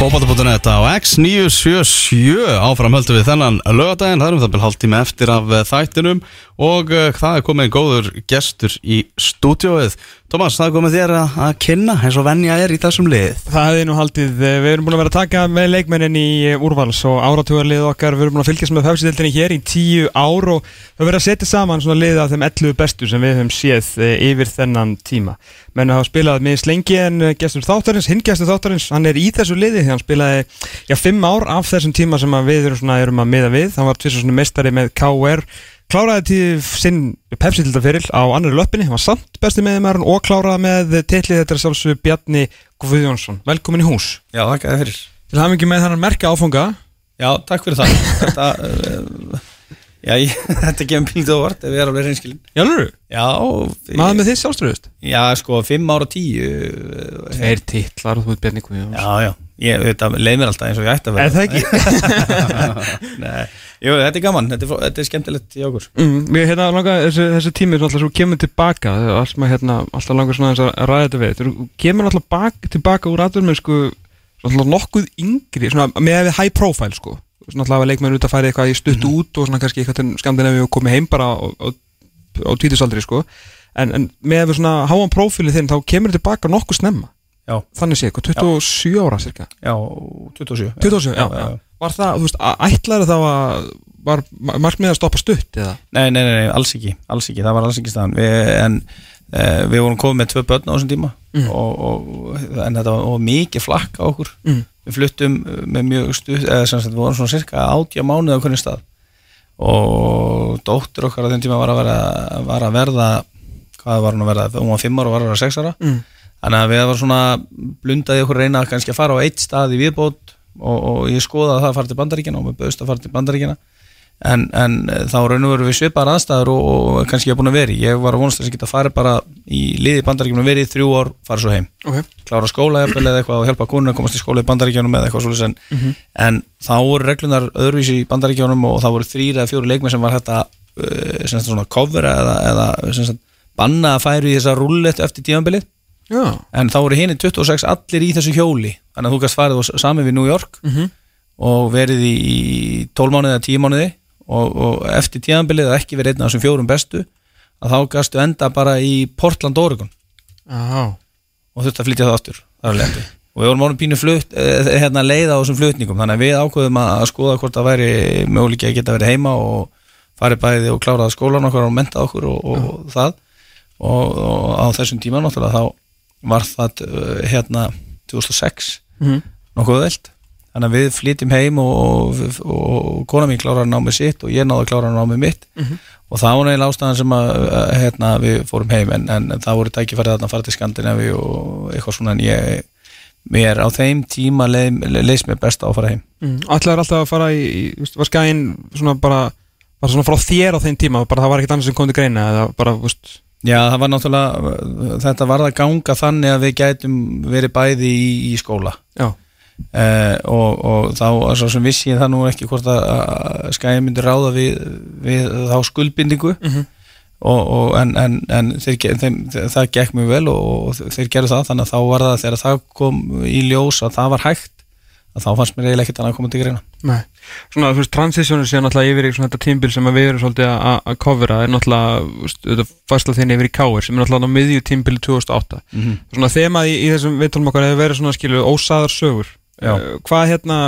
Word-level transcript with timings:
Fótbolta.net 0.00 0.64
á 0.64 0.80
X977 0.96 2.46
áfram 2.56 2.94
höldum 2.96 3.18
við 3.18 3.26
þennan 3.26 3.58
lögadaginn, 3.68 4.22
það 4.22 4.30
erum 4.30 4.40
það 4.40 4.52
byrjað 4.54 4.62
hálf 4.64 4.78
tíma 4.80 5.00
eftir 5.04 5.32
af 5.34 5.50
eh, 5.52 5.64
þættinum. 5.68 6.22
Og 6.56 6.92
uh, 6.94 7.10
það 7.18 7.36
er 7.36 7.44
komið 7.44 7.68
góður 7.74 8.08
gestur 8.32 8.78
í 8.80 9.02
stúdióið. 9.20 9.98
Tómas, 10.30 10.54
það 10.54 10.76
komið 10.76 10.92
þér 10.94 11.10
að, 11.18 11.32
að 11.42 11.54
kynna 11.64 11.94
eins 12.06 12.16
og 12.20 12.22
venja 12.22 12.54
er 12.62 12.70
í 12.70 12.76
þessum 12.78 13.08
lið. 13.10 13.40
Það 13.50 13.64
hefði 13.66 13.86
nú 13.88 13.94
haldið, 13.98 14.42
eh, 14.46 14.58
við 14.62 14.74
erum 14.76 14.84
búin 14.86 14.94
að 14.94 15.00
vera 15.00 15.10
að 15.10 15.16
taka 15.16 15.40
með 15.50 15.64
leikmennin 15.72 16.18
í 16.20 16.28
eh, 16.52 16.62
úrvals 16.68 17.00
og 17.10 17.16
áratugarlið 17.26 17.82
okkar, 17.88 18.14
við 18.14 18.28
erum 18.28 18.36
búin 18.36 18.44
að 18.44 18.50
fylgjast 18.52 18.74
með 18.76 18.86
höfsildinni 18.86 19.32
hér 19.34 19.54
í 19.56 19.58
tíu 19.66 20.04
ár 20.14 20.46
og 20.54 20.68
við 20.70 21.02
verðum 21.08 21.18
að 21.18 21.24
setja 21.24 21.48
saman 21.50 21.82
svona 21.82 21.98
lið 21.98 22.20
af 22.22 22.30
þeim 22.30 22.46
11 22.46 22.78
bestu 22.78 23.08
sem 23.10 23.26
við 23.26 23.34
höfum 23.40 23.50
séð 23.56 23.90
eh, 24.06 24.14
yfir 24.28 24.52
þennan 24.54 24.94
tíma. 25.02 25.34
Menn 25.74 25.90
hafa 25.96 26.06
spilað 26.06 26.46
með 26.46 26.62
slengi 26.62 27.00
en 27.08 27.18
gestur 27.34 27.66
þáttarins, 27.66 28.06
hinn 28.12 28.22
gestur 28.22 28.46
þáttarins, 28.52 28.86
hann 28.94 29.10
er 29.10 29.18
í 29.18 29.34
þessu 29.34 29.58
liði 29.58 29.82
því 29.82 29.90
hann 29.96 30.04
spilaði, 30.04 30.46
já, 30.86 30.94
fimm 30.94 31.26
ár 31.26 31.50
af 31.58 31.66
þessum 31.74 31.90
tíma 31.98 32.22
sem 32.22 32.38
að 32.38 32.54
við 32.54 32.70
erum, 32.70 32.78
svona, 32.84 33.02
erum 33.02 33.18
að 35.90 35.90
miða 35.90 35.90
við, 35.90 35.90
hann 35.90 35.90
var 35.90 35.90
tvisar 35.90 35.90
svona 35.90 35.90
mestari 35.90 35.90
með 35.90 35.90
KR 35.90 35.92
kláraði 35.94 36.22
til 36.30 36.62
sinn 36.62 37.18
pepsi-tildaferil 37.40 38.06
á 38.14 38.22
annari 38.30 38.54
löppinni, 38.54 38.86
hann 38.86 38.94
var 38.94 39.02
samt 39.02 39.40
besti 39.42 39.58
meðmæðurinn 39.64 40.06
og 40.06 40.22
kláraði 40.22 40.62
með 40.62 41.02
tillið 41.10 41.40
þetta 41.40 41.54
er 41.54 41.62
sjálfsög 41.64 41.98
Bjarni 42.04 42.44
Guðjónsson. 42.80 43.40
Velkomin 43.46 43.82
í 43.82 43.84
hús. 43.88 44.06
Já, 44.30 44.44
takk 44.46 44.64
að 44.64 44.70
það 44.70 44.80
fyrir. 44.84 44.96
Til 45.30 45.38
hafði 45.40 45.54
mikið 45.56 45.68
með 45.70 45.82
þannig 45.84 46.02
merka 46.04 46.30
áfunga 46.30 46.64
Já, 47.20 47.30
takk 47.46 47.62
fyrir 47.66 47.76
það. 47.76 47.88
Þetta, 48.20 48.46
uh, 48.64 48.70
já, 50.00 50.14
ég, 50.16 50.30
þetta 50.64 50.84
gefur 50.88 51.04
píldu 51.10 51.32
og 51.36 51.42
vart 51.44 51.60
ef 51.66 51.70
við 51.74 51.80
erum 51.82 51.92
alveg 51.92 52.06
reynskilin 52.08 52.40
Jálfur? 52.56 52.88
Já 53.10 53.26
Maður 54.00 54.16
með 54.16 54.26
þið 54.30 54.38
sjálfströðust? 54.40 54.84
Já, 55.04 55.22
sko, 55.42 55.54
fimm 55.66 55.92
ára 55.92 56.06
tíu 56.08 56.48
Tveir 57.34 57.60
titlar 57.68 58.16
og 58.22 58.24
þú 58.24 58.30
ert 58.36 58.42
Bjarni 58.46 58.62
Guðjónsson. 58.64 58.96
Já, 58.96 59.10
já, 59.26 59.32
ég, 59.66 59.74
þetta 59.90 60.04
leið 60.16 60.36
mér 60.40 60.48
alltaf 60.54 60.66
eins 60.70 60.80
og 60.80 60.86
ég 60.86 60.92
ætti 60.94 61.08
að 61.10 61.16
vera 61.18 61.30
Jú, 63.80 63.94
þetta 63.96 64.18
er 64.18 64.24
gaman, 64.26 64.50
þetta 64.52 64.66
er, 64.66 64.82
þetta 64.84 65.00
er 65.00 65.06
skemmtilegt 65.08 65.56
í 65.56 65.62
okkur 65.64 65.86
mm, 65.96 66.16
Mér 66.34 66.50
hérna 66.50 66.66
langa, 66.74 66.98
þessi, 67.06 67.24
þessi 67.36 67.52
tími 67.56 67.78
er 67.78 67.86
alltaf 67.86 68.02
svo 68.02 68.10
kemur 68.12 68.40
tilbaka 68.42 68.92
allt 69.16 69.38
maður 69.40 69.54
hérna, 69.54 69.76
alltaf 69.96 70.18
langar 70.18 70.36
svona 70.36 70.52
að 70.52 70.90
ræða 70.90 71.06
þetta 71.06 71.20
við 71.22 71.40
Þú 71.40 71.66
kemur 71.80 72.10
alltaf 72.10 72.26
bak, 72.34 72.58
tilbaka 72.74 73.08
úr 73.08 73.22
aðverðum 73.24 73.56
sko, 73.56 73.78
svona 74.44 74.66
nokkuð 74.74 75.08
yngri 75.24 75.72
svona, 75.72 75.88
með 75.96 76.28
við 76.28 76.36
high 76.42 76.52
profile 76.60 76.92
sko 76.98 77.16
svona 77.48 77.64
alltaf 77.64 77.84
að 77.84 77.88
leikmenn 77.90 78.18
út 78.18 78.26
að 78.26 78.34
færa 78.34 78.50
eitthvað 78.50 78.72
í 78.72 78.76
stutt 78.76 79.00
mm. 79.00 79.16
út 79.16 79.40
og 79.40 79.48
svona 79.48 79.62
kannski 79.62 79.82
eitthvað 79.82 79.98
til 80.00 80.10
Skandinavíu 80.20 80.66
og 80.66 80.70
komið 80.76 80.96
heim 80.96 81.08
bara 81.10 81.30
á, 81.32 81.36
á, 81.40 81.66
á 81.72 82.52
títisaldri 82.60 83.02
sko 83.04 83.22
en, 83.80 83.94
en 83.96 84.06
með 84.20 84.50
við 84.50 84.60
svona 84.60 84.74
háan 84.90 85.12
profíli 85.12 85.54
þinn 85.54 85.70
þá 85.70 85.78
kemur 85.88 86.14
tilbaka 86.14 86.52
nokkuð 86.52 86.82
snemma 86.82 87.10
Já. 87.48 87.56
Þannig 87.80 87.98
sé, 87.98 88.10
27 88.14 88.92
já. 88.92 89.00
ára 89.02 89.18
cirka 89.18 89.48
Já, 89.58 89.74
27 90.36 90.74
27, 90.84 91.16
já, 91.16 91.24
já, 91.24 91.48
já. 91.48 91.69
Var 91.80 91.94
það, 91.96 92.16
þú 92.16 92.26
veist, 92.26 92.42
ætlaði 92.68 93.08
þá 93.08 93.16
að 93.20 93.70
var 94.06 94.22
markmið 94.40 94.92
að 94.92 94.98
stoppa 94.98 95.20
stutt 95.20 95.58
eða? 95.60 95.76
Nei, 95.96 96.08
nei, 96.12 96.20
nei, 96.22 96.34
nei, 96.40 96.50
alls 96.52 96.74
ekki, 96.76 96.94
alls 97.10 97.30
ekki 97.30 97.44
það 97.44 97.56
var 97.56 97.66
alls 97.68 97.80
ekki 97.80 97.92
staðan 97.92 98.14
við, 98.16 98.36
en 98.56 98.76
e, 98.80 99.42
við 99.70 99.84
vorum 99.84 99.98
komið 100.00 100.20
með 100.20 100.30
tvö 100.32 100.44
börn 100.50 100.70
á 100.70 100.72
þessum 100.72 100.92
tíma 100.92 101.10
mm. 101.36 101.48
og, 101.52 101.82
og, 101.88 102.30
en 102.64 102.78
þetta 102.78 102.94
var 102.96 103.24
mikið 103.26 103.64
flakk 103.66 104.00
á 104.00 104.04
okkur 104.08 104.30
mm. 104.46 104.62
við 104.88 104.96
fluttum 104.96 105.36
með 105.66 105.90
mjög 105.90 106.14
stutt 106.20 106.46
eða 106.46 106.70
sem 106.70 106.80
sagt, 106.80 106.94
við 106.94 107.02
vorum 107.02 107.18
svona 107.18 107.34
cirka 107.34 107.66
átja 107.66 108.06
mánuð 108.06 108.40
á 108.40 108.42
hvernig 108.44 108.62
stað 108.62 108.86
og 109.60 110.56
dóttur 110.64 111.10
okkar 111.10 111.28
á 111.28 111.30
þenn 111.34 111.44
tíma 111.44 111.60
var 111.60 111.74
að, 111.74 111.82
vera, 111.82 111.98
var 112.48 112.64
að 112.64 112.78
verða 112.78 113.10
hvað 113.80 114.04
var 114.06 114.16
hún 114.16 114.24
að 114.24 114.32
verða, 114.32 114.48
hún 114.56 114.72
var 114.72 114.84
5 114.86 115.00
ára 115.00 115.10
og 115.10 115.14
var 115.16 115.26
að 115.26 115.32
vera 115.34 115.42
6 115.44 115.60
ára 115.60 115.76
mm. 115.76 116.02
þannig 116.40 116.62
að 116.64 116.72
við 116.72 116.84
varum 116.86 117.00
svona 117.04 117.22
blundaði 117.84 118.24
okkur 118.24 118.40
reyna 118.40 118.68
kannski 118.68 118.94
að 118.94 119.02
fara 119.02 119.20
á 119.20 119.22
eitt 119.24 119.44
stað 119.44 119.76
í 119.76 119.82
viðbót 119.84 120.38
og, 120.58 120.78
og 120.78 121.10
ég 121.12 121.22
skoða 121.24 121.58
að 121.58 121.66
það 121.66 121.76
fara 121.78 121.90
til 121.90 122.00
bandaríkina 122.00 122.40
og 122.40 122.48
með 122.48 122.58
bauðst 122.62 122.82
að 122.82 122.90
fara 122.90 123.04
til 123.04 123.12
bandaríkina 123.14 123.56
en, 124.28 124.42
en 124.52 124.74
þá 125.08 125.16
raun 125.30 125.46
og 125.48 125.54
veru 125.54 125.68
við 125.68 125.76
svipar 125.78 126.10
aðstæður 126.12 126.50
og, 126.52 126.64
og 126.68 127.08
kannski 127.08 127.30
ég 127.30 127.34
hef 127.34 127.40
búin 127.40 127.50
að 127.50 127.56
veri 127.56 127.76
ég 127.80 128.00
var 128.02 128.16
að 128.16 128.24
vonast 128.24 128.42
að 128.42 128.50
geta 128.52 128.66
að 128.68 128.72
fara 128.74 128.92
bara 128.92 129.14
í 129.46 129.62
liði 129.80 130.04
bandaríkina 130.04 130.42
og 130.42 130.48
verið 130.50 130.66
í 130.66 130.70
þrjú 130.74 130.90
ár, 130.98 131.12
fara 131.26 131.44
svo 131.44 131.54
heim. 131.54 131.70
Okay. 131.86 132.04
klára 132.28 132.50
skóla 132.50 132.84
eða 132.84 133.16
eitthvað 133.16 133.38
og 133.38 133.48
hjálpa 133.48 133.68
konun 133.70 133.94
að 133.94 133.98
komast 134.00 134.18
í 134.18 134.20
skóla 134.20 134.44
í 134.44 134.48
bandaríkjanum 134.50 134.98
eða 134.98 135.08
eitthvað 135.08 135.26
svolítið 135.26 135.48
en, 135.48 135.56
mm 135.70 135.80
-hmm. 135.80 135.96
en 136.26 136.42
þá 136.60 136.74
voru 136.90 137.08
reglunar 137.08 137.48
öðruvísi 137.54 137.96
í 138.02 138.06
bandaríkjanum 138.10 138.68
og 138.68 138.78
þá 138.84 138.88
voru 138.90 139.08
þrýra 139.08 139.40
eða 139.40 139.50
fjóru 139.54 139.72
leikmenn 139.72 139.94
sem 139.94 140.04
var 140.04 140.16
hægt 140.18 140.28
að 140.28 140.44
uh, 140.84 141.40
svona 141.40 141.64
cover 141.64 142.04
eða, 142.04 142.36
eða 142.52 142.92
sagt, 142.92 143.20
banna 143.56 143.96
að 143.96 144.04
færu 144.04 144.28
í 144.28 144.36
þessa 144.36 144.56
rullet 144.58 145.00
eftir 145.00 145.24
tímanbilið 145.24 145.64
en 146.10 146.70
þá 146.70 146.78
voru 146.82 146.98
henni 146.98 147.14
26 147.14 147.64
allir 147.70 148.02
í 148.02 148.12
þessu 148.16 148.34
hjóli 148.34 148.72
þannig 148.94 149.08
að 149.08 149.14
þú 149.14 149.20
gæst 149.24 149.38
farið 149.38 149.62
sami 149.82 150.06
við 150.06 150.16
New 150.16 150.26
York 150.28 150.60
mm 150.62 150.70
-hmm. 150.70 150.90
og 151.50 151.72
verið 151.72 152.00
í 152.04 152.88
12 152.94 153.12
mánuði 153.14 153.34
eða 153.34 153.46
10 153.46 153.62
mánuði 153.64 153.92
og, 154.26 154.56
og 154.56 154.74
eftir 154.90 155.20
tímanbilið 155.20 155.70
að 155.70 155.78
ekki 155.78 155.96
verið 155.96 156.14
einn 156.14 156.22
af 156.22 156.30
þessum 156.30 156.44
fjórum 156.44 156.66
bestu 156.66 157.04
að 157.60 157.70
þá 157.70 157.78
gæstu 157.94 158.20
enda 158.20 158.48
bara 158.50 158.78
í 158.80 159.06
Portland, 159.16 159.58
Oregon. 159.58 159.90
Aha. 160.50 160.96
og 161.54 161.64
þurfti 161.64 161.80
að 161.80 161.86
flytja 161.86 162.06
það 162.06 162.14
áttur 162.14 162.38
og 163.30 163.42
við 163.42 163.48
vorum 163.48 163.62
ánum 163.62 163.78
pínu 163.78 163.96
flutt, 163.98 164.32
hérna, 164.34 165.04
leið 165.06 165.30
á 165.30 165.38
þessum 165.38 165.58
flutningum. 165.60 165.98
Þannig 166.02 166.16
að 166.16 166.24
við 166.24 166.38
ákveðum 166.40 166.78
að 166.82 167.04
skoða 167.10 167.36
hvort 167.38 167.54
það 167.54 167.68
væri 167.68 167.90
möguleik 168.26 168.64
að 168.66 168.74
geta 168.78 168.96
verið 168.96 169.12
heima 169.12 169.34
og 169.38 169.68
farið 170.18 170.40
bæði 170.42 170.72
og 170.74 170.80
kláraði 170.82 171.14
skólan 171.14 171.46
okkur 171.48 171.68
og 171.68 171.76
mentað 171.76 172.08
okkur 172.08 172.26
og, 172.28 172.48
og 172.50 172.90
það. 172.92 173.14
Og, 173.80 174.18
og 174.18 174.48
á 174.60 174.66
þessum 174.76 175.00
tíma 175.00 175.22
náttúrulega 175.22 175.54
þá 175.54 175.70
var 176.32 176.44
það 176.44 176.82
uh, 176.84 177.22
hérna 177.30 177.68
2006 178.10 178.72
mm 179.00 179.06
-hmm. 179.06 179.22
nokkuð 179.56 179.84
veld 179.86 180.10
þannig 180.50 180.66
að 180.66 180.76
við 180.76 180.88
flytjum 180.96 181.34
heim 181.34 181.60
og, 181.62 182.20
og, 182.42 182.50
og 182.50 183.06
kona 183.10 183.28
mín 183.30 183.40
klárar 183.40 183.64
að 183.64 183.70
ná 183.70 183.78
með 183.84 183.96
sitt 184.00 184.24
og 184.26 184.34
ég 184.34 184.46
náðu 184.46 184.64
að 184.64 184.70
klára 184.72 184.90
að 184.90 184.98
ná 184.98 185.12
með 185.12 185.22
mitt. 185.24 185.46
Mm 185.54 185.64
-hmm. 185.64 185.78
og 186.10 186.22
það 186.22 186.36
var 186.38 186.48
neil 186.48 186.66
ástæðan 186.66 186.98
sem 186.98 187.14
að 187.14 187.30
hérna, 187.78 188.10
við 188.18 188.42
fórum 188.50 188.74
heim. 188.74 188.92
En, 188.96 189.08
en 189.08 189.30
það 189.38 189.58
voru 189.60 189.70
tækifærið 189.76 190.16
að 190.16 190.32
fara 190.32 190.42
til 190.42 190.56
Skandinavi 190.56 191.10
og 191.14 191.70
eitthvað 191.74 191.96
svona. 191.96 192.16
En 192.16 192.24
ég 192.24 192.62
mér 193.30 193.60
á 193.62 193.68
þeim 193.70 194.02
tíma 194.08 194.48
leist 194.48 195.28
mér 195.28 195.38
best 195.38 195.62
á 195.62 195.70
að 195.70 195.76
fara 195.78 195.92
heim. 195.94 196.02
Mm. 196.20 196.38
Ætlaður 196.48 196.82
alltaf 196.82 197.04
að 197.04 197.10
fara 197.12 197.32
í, 197.32 197.42
í 197.46 197.96
var 197.96 198.08
skæðin 198.08 198.44
svona 198.74 198.94
bara, 198.98 199.30
bara 199.80 199.92
svona 199.92 200.06
frá 200.08 200.16
þér 200.18 200.58
á 200.58 200.64
þeim 200.64 200.76
tíma? 200.76 201.06
Bara 201.06 201.22
það 201.22 201.30
var 201.30 201.38
ekkert 201.38 201.54
annars 201.54 201.70
sem 201.70 201.76
kom 201.78 201.86
til 201.86 201.98
greina 202.00 202.26
eða 202.32 202.46
bara, 202.56 202.74
veist 202.80 203.20
Já, 203.40 203.56
það 203.70 203.78
var 203.80 203.90
náttúrulega, 203.94 204.54
þetta 205.00 205.26
var 205.30 205.42
það 205.46 205.54
ganga 205.62 205.96
þannig 205.96 206.34
að 206.34 206.42
við 206.44 206.54
gætum 206.60 206.96
verið 207.24 207.52
bæði 207.56 207.92
í, 207.96 208.08
í 208.28 208.34
skóla. 208.40 208.74
Eh, 209.76 210.16
og, 210.28 210.60
og 210.64 210.90
þá, 210.96 211.06
svo 211.36 211.48
sem 211.52 211.64
vissi 211.64 211.90
ég 211.90 212.00
það 212.00 212.12
nú 212.14 212.20
ekki 212.28 212.48
hvort 212.48 212.68
að 212.68 213.48
skæði 213.56 213.86
myndi 213.86 214.04
ráða 214.04 214.34
við, 214.36 214.60
við 215.04 215.32
þá 215.52 215.56
skuldbindingu. 215.68 216.34
Mm 216.36 216.52
-hmm. 216.52 216.68
og, 217.20 217.40
og, 217.56 217.74
en, 217.80 217.96
en, 217.96 218.20
en 218.28 218.54
þeir, 218.60 218.96
þeim, 219.00 219.18
það 219.32 219.72
gekk 219.76 219.96
mjög 219.96 220.14
vel 220.14 220.28
og 220.32 220.80
þeir 220.80 221.08
gerðu 221.08 221.32
það, 221.34 221.46
þannig 221.48 221.66
að 221.66 221.72
þá 221.72 221.80
var 221.88 222.06
það 222.08 222.22
þegar 222.24 222.42
það 222.44 222.62
kom 222.80 223.02
í 223.24 223.40
ljós 223.48 223.82
að 223.82 223.96
það 223.96 224.10
var 224.16 224.26
hægt 224.28 224.54
að 225.10 225.24
þá 225.24 225.30
fannst 225.40 225.56
mér 225.56 225.66
eiginlega 225.66 225.86
ekkert 225.86 226.00
annað 226.00 226.12
að 226.12 226.16
koma 226.16 226.30
til 226.30 226.40
greina. 226.40 226.60
Nei, 226.86 227.00
svona 227.50 227.70
þú 227.72 227.80
veist, 227.80 227.92
transitionu 227.96 228.46
sé 228.46 228.60
náttúrulega 228.62 228.92
yfir 228.94 229.08
í 229.08 229.12
svona 229.16 229.28
þetta 229.28 229.40
tímbil 229.46 229.70
sem 229.74 229.90
við 229.90 230.06
erum 230.06 230.22
svolítið 230.22 230.52
að 230.54 230.98
covera 231.02 231.40
er 231.44 231.50
náttúrulega, 231.50 232.30
þetta 232.44 232.66
færsla 232.92 233.16
þinn 233.18 233.34
yfir 233.34 233.48
í 233.48 233.52
Káir 233.58 233.86
sem 233.86 233.96
er 233.96 234.04
náttúrulega 234.04 234.30
á 234.30 234.36
miðju 234.36 234.64
tímbili 234.70 235.02
2008 235.02 235.60
mm 235.60 235.82
-hmm. 235.82 235.98
svona 236.14 236.30
þemað 236.36 236.70
í, 236.70 236.76
í 236.78 236.88
þessum 236.94 237.18
viðtálum 237.18 237.50
okkar 237.50 237.66
hefur 237.66 237.82
verið 237.82 238.00
svona 238.00 238.16
skilu 238.16 238.44
ósaðar 238.46 238.94
sögur. 238.94 239.34
Uh, 239.60 239.98
hvað 240.06 240.28
hérna 240.30 240.58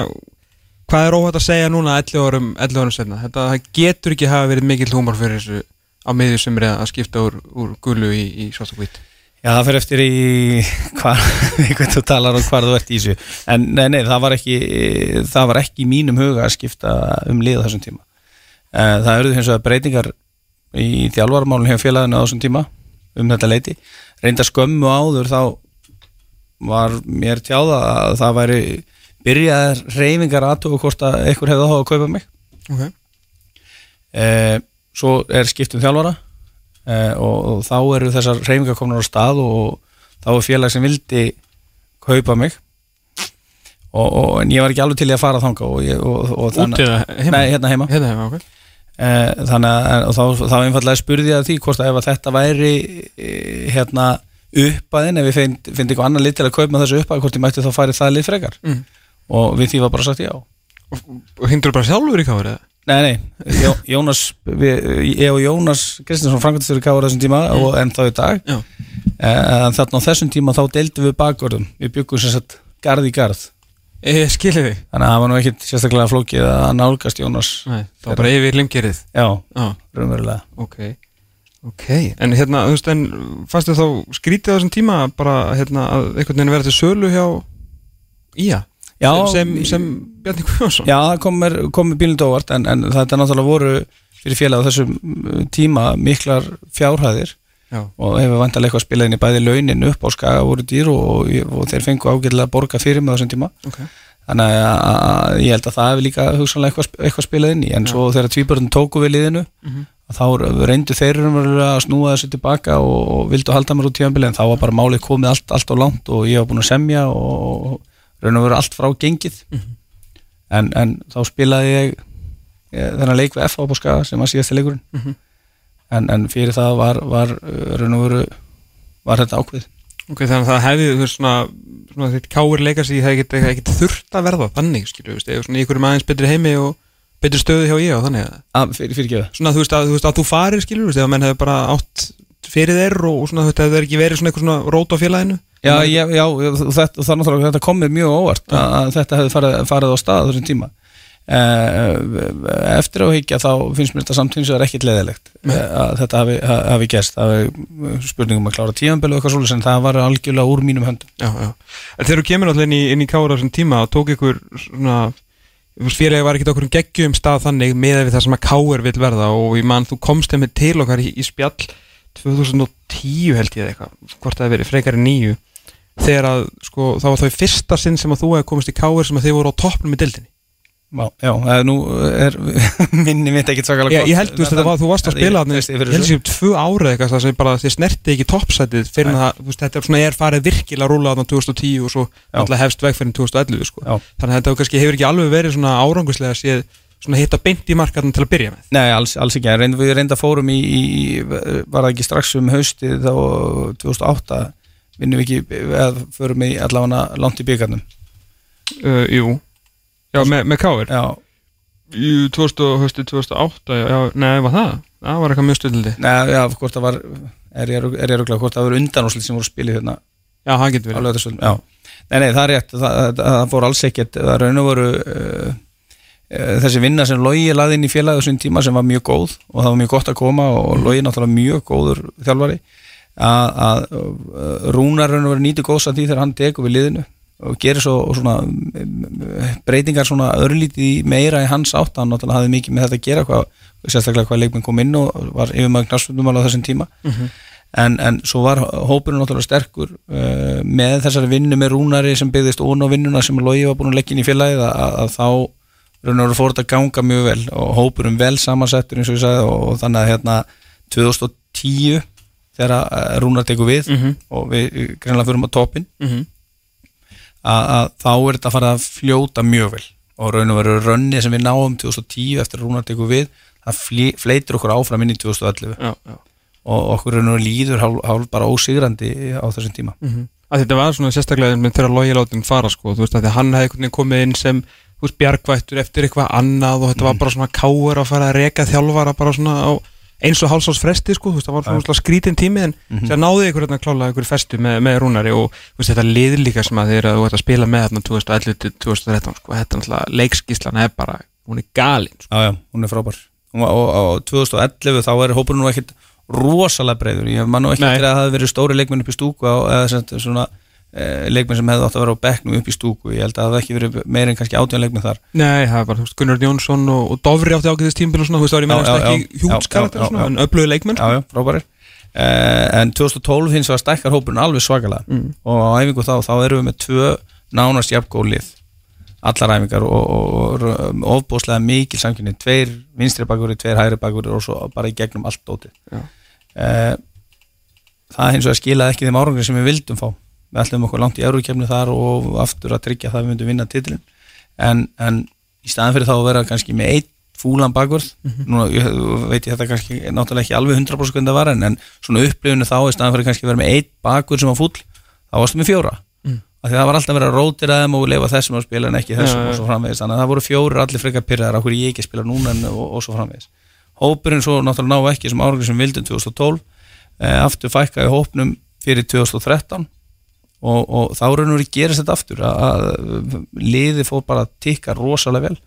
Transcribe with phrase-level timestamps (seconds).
[0.90, 4.50] hvað er óhætt að segja núna 11 árum 11 árum senna, þetta getur ekki hafa
[4.50, 5.62] verið mikill húmor fyrir þessu
[6.02, 8.98] á miðju sem er að skipta úr, úr gullu í, í svarta hvít
[9.42, 10.10] Já, það fyrir eftir í
[11.00, 13.16] hvað þú talar og hvað þú ert í þessu.
[13.50, 14.58] En nei, nei, það var ekki
[15.32, 16.92] það var ekki mínum huga að skipta
[17.30, 18.04] um lið þessum tíma.
[18.72, 20.12] Eh, það eruð eins og breytingar
[20.78, 22.64] í þjálfarmálun hjá félaginu á þessum tíma
[23.18, 23.74] um þetta leiti
[24.22, 25.40] reynda skömmu áður þá
[26.62, 28.60] var mér tjáða að það væri
[29.26, 32.26] byrjaðar reyfingar aðtóku hvort að einhver hefði áhuga að kaupa mig.
[32.70, 32.90] Okay.
[34.14, 34.26] e,
[34.94, 36.14] svo er skiptum þjálfara
[36.88, 39.78] uh, og, og þá eru þessar reyfingar komin á stað og
[40.22, 41.24] þá er félag sem vildi
[42.02, 42.56] kaupa mig
[43.92, 47.36] og, og, en ég var ekki alveg til að fara þanga Útið heima?
[47.36, 48.42] Nei, hérna heima, hérna heima okay.
[48.98, 52.74] uh, þannig að þá, þá einfallega spurði ég að því hvort að ef þetta væri
[52.82, 54.08] uh, hérna
[54.52, 57.64] uppaðin ef ég finnst eitthvað annar lit til að kaupa þessu uppaði hvort ég mætti
[57.64, 58.82] þá farið það lit frekar mm.
[59.38, 60.34] og við því var bara sagt já
[60.92, 62.58] Og hingdur bara sjálfur í eða?
[62.90, 63.16] Nei, nei,
[63.62, 68.14] Jó, Jónas við, ég og Jónas Kristinsson Frankvæmstur Kára þessum tíma og enn þá í
[68.16, 68.40] dag.
[68.42, 68.56] Já.
[69.22, 71.68] en þarna á þessum tíma þá deildum við bakgörðum.
[71.78, 73.44] Við byggum sem sagt garð í garð.
[74.02, 77.84] Ég skilði þig þannig að það var nú ekkit sérstaklega flókið að nálgast Jónas Nei,
[78.02, 79.02] það var bara yfir limgerið.
[79.14, 80.40] Já, Já, raunverulega.
[80.58, 80.78] Ok
[81.62, 81.84] Ok,
[82.18, 83.02] en hérna, þú veist, en
[83.46, 87.10] fannst þið þá skrítið á þessum tíma bara, hérna, að einhvern veginn vera til sölu
[87.12, 87.22] hjá
[88.42, 88.58] Ía
[89.02, 89.86] Já, sem, sem,
[90.22, 93.72] Bjarni Guðjónsson Já, það kom mér, kom mér bílund óvart en, en þetta náttúrulega voru
[94.22, 96.46] fyrir félag á þessum uh, tíma miklar
[96.76, 97.32] fjárhæðir
[97.72, 97.80] Já.
[97.96, 101.30] og hefur vantarlega eitthvað spilað inn í bæði launin upp á skaga voru dýr og,
[101.48, 103.78] og þeir fengu ágætilega að borga fyrir með þessum tíma Ok.
[104.28, 107.72] þannig að, að ég held að það hefur líka hugsanlega eitthvað, eitthvað spilað inn í
[107.78, 109.86] en svo þegar tvíbörðin tóku við liðinu Mhm.
[110.12, 110.24] þá
[110.68, 114.42] reyndu þeir að snúa þessu tilbaka og, og vildu halda mér út tíðanbili en þá
[114.52, 117.78] var bara málið komið allt, allt á langt og ég var búin að semja og
[118.22, 119.42] raun og veru allt frá gengið.
[120.52, 121.92] En, en þá spilaði ég,
[122.76, 124.82] ég þennan leik við FH Skaga sem var síðasti leikurinn.
[124.96, 125.18] Mhm.
[125.92, 128.24] en, en fyrir það var, var uh, raun og veru
[129.08, 129.68] var þetta ákveð
[130.10, 131.32] Ok, þannig að það hefði, þú svona,
[131.92, 135.60] svona þitt káir leika sig, það hefði ekkert þurft að verða þannig, skilju, eða svona
[135.60, 136.72] í ykkurum aðeins betri heimi og
[137.22, 139.94] betri stöðu hjá ég og þannig að að, fyrir, fyrir svona, þú veist, að þú,
[139.94, 142.08] veist, að þú farir, skilju, eða menn hefði bara átt
[142.50, 144.92] fyrir þeir og, og svona, þú veist, hefði þeir ekki verið svona eitthvað svona rót
[144.92, 146.24] á félaginu Já, já, já
[146.58, 150.30] þetta, það þetta kom mér mjög óvart að, að þetta hefði farið, farið á stað
[150.30, 150.68] þessum tíma.
[151.22, 151.92] Eh,
[152.74, 156.18] eftir á higgja þá finnst mér þetta samtíms að það er ekkit leðilegt að þetta
[156.18, 160.64] hafi, hafi hafi spurningum að klára tímanbelu og eitthvað svolítið en það var algjörlega úr
[160.66, 161.12] mínum höndum.
[161.22, 161.52] Já, já.
[161.94, 164.42] En þegar þú kemur alltaf inn í, inn í kára þessum tíma og tók ykkur
[164.64, 164.98] svona
[165.94, 169.30] félagi var ekkert okkur um geggjum stað þannig með það sem að káir vil verða
[169.38, 171.54] og ég man þú komst þeim til okkar í, í spjall
[172.18, 175.38] 2010 held ég eitthvað hvort það hefði verið frekar nýju
[176.00, 178.76] þegar að sko það var þá í fyrsta sinn sem að þú hefði komist í
[178.76, 180.32] káir sem að þið voru á toppnum í dildinni
[180.92, 181.74] Já, já það nú
[182.04, 182.34] er
[183.06, 185.40] minni mitt ekkit svakalega Ég, ég held, þú veist, þetta var, þú varst að spila
[185.40, 189.16] þarna, ég held sér tvö ára eitthvað það sem bara þið snerti ekki toppsætið fyrir
[189.16, 192.04] það, þú veist, þetta er svona er farið virkilega að rúla þarna 2010 og svo
[192.42, 193.86] alltaf hefst vegferðin 2011 sko.
[193.88, 196.64] Þannig að þetta kannski hefur ekki alveg verið svona áranguslega að séð
[197.02, 198.66] svona hitta beint í markaðan til að byrja með.
[198.76, 203.00] Nei, alls, alls ekki, við reynda fórum í, í var það ekki strax um haustið
[203.00, 203.14] þá
[203.80, 204.42] 2008
[205.02, 207.82] vinnum við ekki, eða förum í allavega langt í byggarnum?
[208.80, 209.36] Uh, Jú,
[210.14, 211.02] já, með, með káir Já,
[211.92, 214.72] Jú, 2000, höstu 2008 já, nei, var það?
[215.02, 217.00] Það var eitthvað mjög stundildi Nei, já, hvort það var
[217.52, 219.98] er ég ég rúglega, hvort það var undanúslit sem voru spilið hérna?
[220.42, 221.42] Já, það getur verið.
[222.10, 224.86] Nei, nei, það er rétt það, það, það fór alls ekkert, það raun og voru
[224.98, 225.52] uh,
[226.32, 229.36] uh, þessi vinna sem Logi laði inn í félagi þessum tíma sem var mjög góð
[229.52, 232.58] og það var mjög gott að koma og Logi náttúrulega mjög góður þjálfari
[233.16, 237.04] að, uh, Rúnar raun og voru nýtu góðs að því þegar hann tekur við liðinu
[237.42, 239.06] og gerir svo svona um,
[239.66, 243.24] breytingar svona örlítið meira í hans átt, hann náttúrulega hafði mikið með þetta að gera
[243.28, 243.48] hvað,
[243.88, 246.86] sérstaklega hvað leikminn kom inn og var yfirmægn knarspundumál á þessum tíma.
[247.72, 252.62] En, en svo var hópurinn náttúrulega sterkur uh, með þessari vinnu með rúnari sem byggðist
[252.62, 255.28] ón á vinnuna sem Logi var búin að leggja inn í félagið að, að, þá
[256.02, 259.44] og fór þetta að ganga mjög vel og hópurinn vel samansettur eins og ég sagði
[259.46, 260.38] og, og þannig að hérna
[260.92, 262.02] 2010
[262.62, 264.16] þegar að rúnar tekur við Mhm.
[264.30, 264.70] og við
[265.02, 266.26] greinlega fyrir á toppin Mhm.
[267.44, 269.84] að, að þá er þetta að fara að fljóta mjög vel.
[270.22, 273.26] Og raun og veru rönni sem við náum 2010 eftir að rúnar tekur við
[273.66, 276.18] það fleitir okkur áfram inn í 2011 Já, já.
[276.64, 279.94] Og okkur raun og veru líður hálf, hálf bara ósigrandi á þessum tíma.
[280.52, 283.30] Að þetta var svona sérstaklega með þeirra logi látin fara sko, þú veist að því
[283.30, 284.62] að hann hefði komið inn sem
[285.18, 289.16] bjargvættur eftir eitthvað annað og þetta var bara svona káur að fara að reka þjálfara
[289.18, 289.70] bara svona á
[290.22, 292.74] eins og hálsás fresti sko, það var svona skrítin tími en
[293.08, 296.64] það náði ykkur hérna klála ykkur festu með, með rúnari og veist þetta liður líka
[296.66, 300.16] sem að þeir ert að spila með þarna 2011 til 2013 sko, þetta er náttúrulega
[300.22, 301.18] leikskíslan er bara,
[301.50, 302.30] hún er galin sko.
[302.30, 303.20] Já, já, hún er frábær.
[303.52, 305.94] Og, og, og 2011 þá er hópurinn nú ekkit
[306.32, 309.48] rosalega breyður, ég man nú ekki að það hefði verið stóri leikmenn upp í stúku
[309.50, 310.46] eða svona
[310.92, 313.12] leikmenn sem hefði átt að vera á bekknum upp í stúku.
[313.14, 315.20] Ég held að það hefði ekki verið meir en kannski átján leikmenn þar.
[315.40, 318.44] Nei, það var veist, Gunnar Jónsson og, og Dofri átti ágæðist tímbil og svona, þú
[318.44, 321.64] veist, það var Já, meðan ekki hjútskarakter en öflögu leikmenn Já, já, frábærir.
[322.12, 325.06] Eh, en 2012 hins var stækkar hópurinn alveg svakalega.
[325.08, 325.30] Mm.
[325.48, 327.06] og á æfingu þá, þá erum við með tvö
[327.56, 328.50] nánast jafngóð lið.
[329.22, 330.66] Allar æfingar og,
[331.14, 332.68] ofbúslega mikil samkynni, tveir
[332.98, 335.72] vinstri bakverði, tveir hægri bakverði og svo bara í gegnum allt dótið.
[335.88, 336.02] Já.
[336.60, 336.94] eh,
[338.12, 340.10] það hins vegar skilaði ekki þeim árangri sem við vildum fá
[340.52, 343.66] við ætlum okkur langt í eurukefni þar og aftur að tryggja það við myndum vinna
[343.66, 344.02] titilin
[344.60, 345.24] en, en
[345.64, 347.10] í staðan fyrir þá að vera kannski með eitt
[347.42, 348.12] fúlan bakvörð
[348.46, 348.86] núna ég,
[349.30, 352.68] veit ég þetta kannski náttúrulega ekki alveg 100% hvernig það var en, en svona upplifinu
[352.68, 354.74] þá í staðan fyrir kannski að vera með eitt bakvörð sem var fúll
[355.32, 355.94] þá varstu með fjóra.
[356.22, 356.38] Mm.
[356.62, 359.16] af því það var alltaf að rótira þeim og leifa þessum að spila en ekki
[359.18, 359.46] þessum já.
[359.48, 360.02] og svo framvegis.
[360.02, 362.60] Þannig að það voru fjórir allir frekar pyrraðar okkur ég ekki að spila núna en,
[362.68, 363.48] og, og svo framvegis.
[364.02, 366.60] Hópurinn svo náttúrulega ná ekki sem árangur sem vildum 2012
[367.18, 368.54] eh, aftur fækkaði hópnum
[368.84, 369.88] fyrir 2013
[370.62, 374.54] og, og þá raun og verið gerist þetta aftur að, að liði fór bara að
[374.62, 375.58] tikka rosalega vel.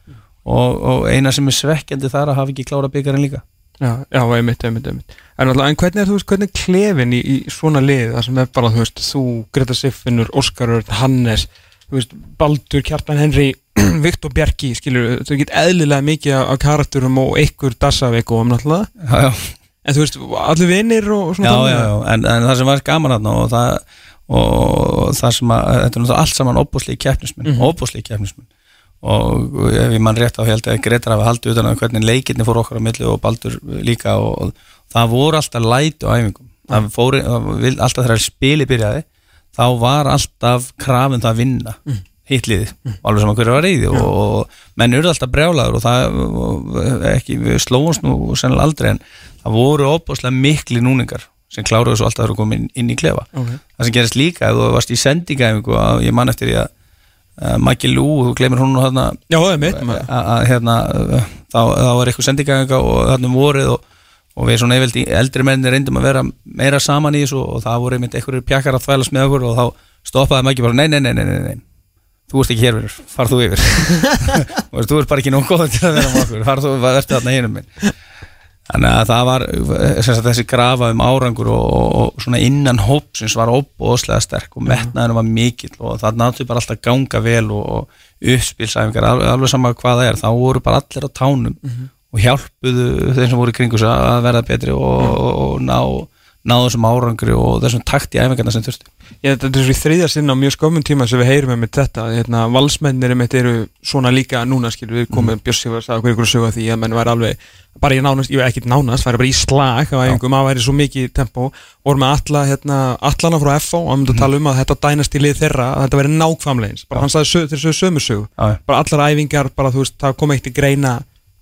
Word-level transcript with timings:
Og, 0.46 0.80
og 0.80 1.06
eina 1.10 1.34
sem 1.34 1.48
er 1.50 1.58
svekkjandi 1.58 2.12
þar 2.14 2.32
að 2.32 2.40
hafa 2.40 2.54
ekki 2.54 2.68
klára 2.70 2.92
byggarinn 2.94 3.24
líka. 3.26 3.42
Já, 3.82 4.06
já, 4.08 4.22
einmitt, 4.38 4.62
einmitt, 4.64 4.86
einmitt. 4.88 5.16
En, 5.36 5.50
alltaf, 5.50 5.68
en 5.68 5.78
hvernig 5.82 6.00
er, 6.00 6.08
þú 6.08 6.16
veist, 6.16 6.28
hvernig 6.30 6.52
er 6.52 6.60
klefin 6.62 7.16
í, 7.18 7.20
í 7.20 7.36
svona 7.52 7.82
lið? 7.84 8.14
Það 8.14 8.28
sem 8.28 8.38
er 8.40 8.52
bara, 8.56 8.70
þú 8.72 8.84
veist, 8.84 9.02
þú, 9.04 9.24
Greta 9.58 9.76
Siffinur, 9.76 10.30
Óskar 10.38 10.72
Örn, 10.78 10.94
Hannes 11.02 11.48
þú 11.90 12.00
veist, 12.00 12.16
Baldur, 12.40 12.84
Kjartan 12.86 13.22
Henry 13.22 13.52
Viktor 14.06 14.34
Bjarki, 14.34 14.74
skilur, 14.78 15.20
þú 15.28 15.40
get 15.42 15.54
eðlilega 15.56 16.06
mikið 16.06 16.40
af 16.40 16.58
karakterum 16.64 17.20
og 17.22 17.38
einhver 17.42 17.76
Dassavík 17.82 18.32
og 18.34 18.46
um 18.46 18.54
náttúrulega, 18.54 18.90
já, 18.96 19.28
já. 19.28 19.32
en 19.86 19.98
þú 19.98 20.06
veist, 20.06 20.20
allir 20.46 20.72
vinnir 20.72 21.12
og 21.14 21.36
svona 21.38 21.52
já, 21.52 21.70
já, 21.70 21.80
já. 21.84 21.96
En, 22.14 22.26
en 22.32 22.50
það 22.50 22.60
sem 22.62 22.72
var 22.72 22.86
gaman 22.90 23.16
þarna 23.18 23.36
og 23.42 23.52
það, 23.54 24.00
og 24.30 25.12
það 25.14 25.32
sem 25.38 25.52
að 25.54 25.66
þetta 25.70 25.86
er 25.86 26.02
náttúrulega 26.02 26.20
allt 26.24 26.36
saman 26.40 26.60
óbúslegi 26.62 26.98
keppnismenn 27.06 27.48
mm 27.52 27.58
Mhm. 27.58 27.66
óbúslegi 27.70 28.08
keppnismenn. 28.10 28.48
Og 29.06 29.68
ef 29.70 29.92
ég 29.94 30.02
mann 30.02 30.16
rétt 30.18 30.40
á 30.42 30.44
held 30.48 30.66
að 30.66 30.82
Gretar 30.82 31.14
hafi 31.14 31.28
haldið 31.28 31.52
utan 31.54 31.66
að 31.70 31.78
hvernig 31.82 32.04
leikirni 32.08 32.46
fór 32.48 32.58
okkar 32.64 32.80
á 32.82 32.86
milli 32.88 33.06
og 33.06 33.20
Baldur 33.22 33.60
líka 33.86 34.16
og, 34.18 34.42
og 34.42 34.54
það 34.94 35.10
voru 35.12 35.38
alltaf 35.38 35.62
læt 35.62 36.00
á 36.02 36.10
æfingum. 36.18 36.48
Það 36.66 36.90
það 36.96 37.60
vil- 37.62 37.80
alltaf 37.80 38.06
þegar 38.08 38.24
spili 38.24 38.66
byrjaði 38.66 39.04
þá 39.56 39.66
var 39.80 40.06
alltaf 40.10 40.72
krafin 40.82 41.22
það 41.22 41.30
að 41.32 41.38
vinna 41.38 41.74
mm. 41.86 42.00
hitliði, 42.26 42.68
alveg 43.06 43.22
saman 43.22 43.36
hverju 43.38 43.54
var 43.54 43.62
reyði 43.64 43.88
og, 43.88 44.02
og 44.02 44.50
menn 44.76 44.94
eru 44.98 45.08
alltaf 45.12 45.30
brjálaður 45.30 45.78
og 45.78 45.84
það 45.86 46.18
og 46.42 47.06
ekki, 47.14 47.38
við 47.38 47.62
slóumst 47.62 48.02
nú 48.02 48.34
sennilega 48.36 48.66
aldrei 48.66 48.90
en 48.96 49.00
það 49.44 49.52
voru 49.60 49.92
óbúslega 49.94 50.34
mikli 50.34 50.82
núningar 50.82 51.28
sem 51.56 51.66
kláruðu 51.68 52.00
svo 52.00 52.10
alltaf 52.10 52.28
að 52.30 52.38
koma 52.40 52.58
inn, 52.58 52.68
inn 52.76 52.92
í 52.92 52.98
klefa. 53.00 53.26
Ok. 53.34 53.52
það 53.78 53.88
sem 53.88 53.96
gerist 53.96 54.18
líka 54.20 54.52
þú 54.54 54.70
varst 54.76 54.92
í 54.92 55.00
sendingaæfingu 55.00 55.78
að 55.80 56.06
ég 56.06 56.16
man 56.16 56.32
eftir 56.32 56.52
því 56.52 56.58
að 56.62 56.70
uh, 56.70 57.58
Maggi 57.64 57.92
Lú, 57.92 58.08
þú 58.28 58.36
glemir 58.40 58.64
hún 58.64 58.78
að, 58.80 60.48
hérna 60.50 60.78
þá, 61.52 61.60
þá 61.60 61.92
var 62.00 62.12
eitthvað 62.12 62.30
sendingaæfinga 62.30 62.82
og 62.82 63.04
þarna 63.12 63.30
um 63.32 63.38
vorið 63.40 63.72
og, 63.76 63.92
og 64.36 64.50
við 64.50 64.60
svona 64.62 64.80
yfirlt 64.80 65.00
í 65.00 65.06
eldri 65.22 65.48
menni 65.48 65.72
reyndum 65.72 66.02
að 66.02 66.10
vera 66.10 66.26
meira 66.44 66.82
saman 66.84 67.16
í 67.16 67.24
þessu 67.24 67.40
og 67.44 67.64
það 67.64 67.86
voru 67.86 68.00
einmitt 68.00 68.18
einhverjir 68.20 68.48
pjakkar 68.50 68.80
að 68.80 68.88
þvælast 68.90 69.16
með 69.16 69.30
okkur 69.30 69.48
og 69.50 69.62
þá 69.62 69.66
stoppaði 70.12 70.50
Maggi 70.50 70.66
bara 70.66 70.78
nei, 70.82 70.90
nei, 70.92 71.00
nei, 71.00 71.14
nei, 71.16 71.26
nei, 71.26 71.40
nei. 71.54 71.62
þú 72.32 72.44
ert 72.44 72.52
ekki 72.56 72.66
hér 72.68 72.80
verður, 72.82 72.98
far 73.16 73.32
þú 73.32 73.40
yfir. 73.46 73.64
Þú 74.76 74.98
ert 75.00 75.10
bara 75.10 75.22
ekki 75.22 75.32
nóg 75.32 75.46
góð 75.48 75.70
til 75.72 75.86
að 75.88 75.96
vera 75.96 76.10
með 76.12 76.24
okkur, 76.26 76.44
far 76.46 76.62
þú, 76.62 76.74
verður 76.84 77.08
þarna 77.14 77.34
hinum 77.38 77.56
minn 77.56 77.94
Þannig 78.66 78.90
að 78.90 79.10
það 79.12 79.28
var 79.28 79.44
sagt, 80.02 80.24
þessi 80.26 80.44
grafa 80.50 80.88
um 80.90 81.02
árangur 81.06 81.52
og, 81.54 81.66
og, 81.70 81.90
og 82.00 82.24
svona 82.24 82.40
innan 82.42 82.80
hópsins 82.82 83.36
var 83.38 83.52
óbóðslega 83.54 84.24
sterk 84.26 84.58
og 84.58 84.66
metnaðinu 84.66 85.18
var 85.20 85.28
mikill 85.28 85.76
og 85.78 86.00
það 86.02 86.18
náttúrulega 86.22 86.50
bara 86.50 86.64
alltaf 86.64 86.82
ganga 86.88 87.22
vel 87.22 87.52
og, 87.54 87.68
og 87.76 88.32
uppspilsæfingar, 88.36 89.06
alveg, 89.06 89.30
alveg 89.30 89.52
sama 89.54 89.74
hvað 89.78 90.02
það 90.02 90.10
er, 90.10 90.18
þá 90.24 90.30
voru 90.40 90.64
bara 90.66 90.82
allir 90.82 91.06
á 91.06 91.18
tánum 91.22 91.56
og 92.16 92.24
hjálpuðu 92.24 92.88
þeim 93.14 93.30
sem 93.30 93.40
voru 93.40 93.54
í 93.54 93.58
kringu 93.60 93.82
að 93.86 94.26
verða 94.26 94.44
betri 94.50 94.74
og, 94.74 95.14
og 95.46 95.56
ná, 95.62 95.80
ná 96.46 96.56
þessum 96.62 96.86
árangri 96.86 97.34
og 97.34 97.62
þessum 97.64 97.82
takt 97.88 98.16
í 98.16 98.20
æfingarna 98.22 98.52
sem 98.54 98.64
þurfti. 98.66 98.86
Ég, 99.26 99.38
þetta 99.42 99.60
er 99.62 99.78
þriðja 99.80 100.08
sinna 100.14 100.34
á 100.38 100.42
mjög 100.42 100.54
skömmun 100.56 100.86
tíma 100.86 101.08
sem 101.10 101.20
við 101.22 101.30
heyrum 101.32 101.58
með 101.58 101.72
þetta, 101.80 102.02
hérna, 102.14 102.40
valsmennir 102.54 103.14
einmitt 103.14 103.34
eru 103.38 103.54
svona 103.86 104.10
líka 104.14 104.46
núna, 104.46 104.70
skilur 104.74 104.96
við. 105.02 105.08
Komum 105.10 105.32
mm. 105.36 105.42
Bjössi 105.46 105.68
var 105.74 105.80
að 105.82 105.88
sagða 105.88 106.02
hverju 106.06 106.28
sögu 106.30 106.46
að 106.50 106.56
því 106.60 106.66
að 106.74 106.80
menn 106.84 106.98
væri 106.98 107.12
alveg, 107.16 107.34
bara 107.82 107.98
ég 107.98 108.04
nánast, 108.06 108.30
ég 108.34 108.38
veit 108.40 108.50
ekki 108.52 108.70
nánast 108.70 109.06
væri 109.08 109.20
bara 109.22 109.30
í 109.30 109.34
slag 109.36 109.88
á 109.90 109.98
æfingum, 110.06 110.38
að 110.38 110.48
væri 110.52 110.62
svo 110.66 110.74
mikið 110.78 111.06
tempo, 111.18 111.44
voru 111.86 112.00
með 112.02 112.12
alla, 112.20 112.42
hérna, 112.52 112.78
allana 113.10 113.42
frá 113.42 113.54
FO 113.66 113.80
og 113.82 113.90
hann 113.92 114.00
myndi 114.04 114.14
að 114.14 114.22
tala 114.22 114.40
um 114.40 114.50
að 114.52 114.60
þetta 114.62 114.82
dænast 114.86 115.18
í 115.18 115.20
lið 115.26 115.42
þeirra, 115.42 115.68
að 115.74 115.82
þetta 115.86 116.00
væri 116.02 116.12
nákvæmleins 116.22 116.84
bara 116.90 117.02
hann 117.04 117.12
sagði 117.12 117.28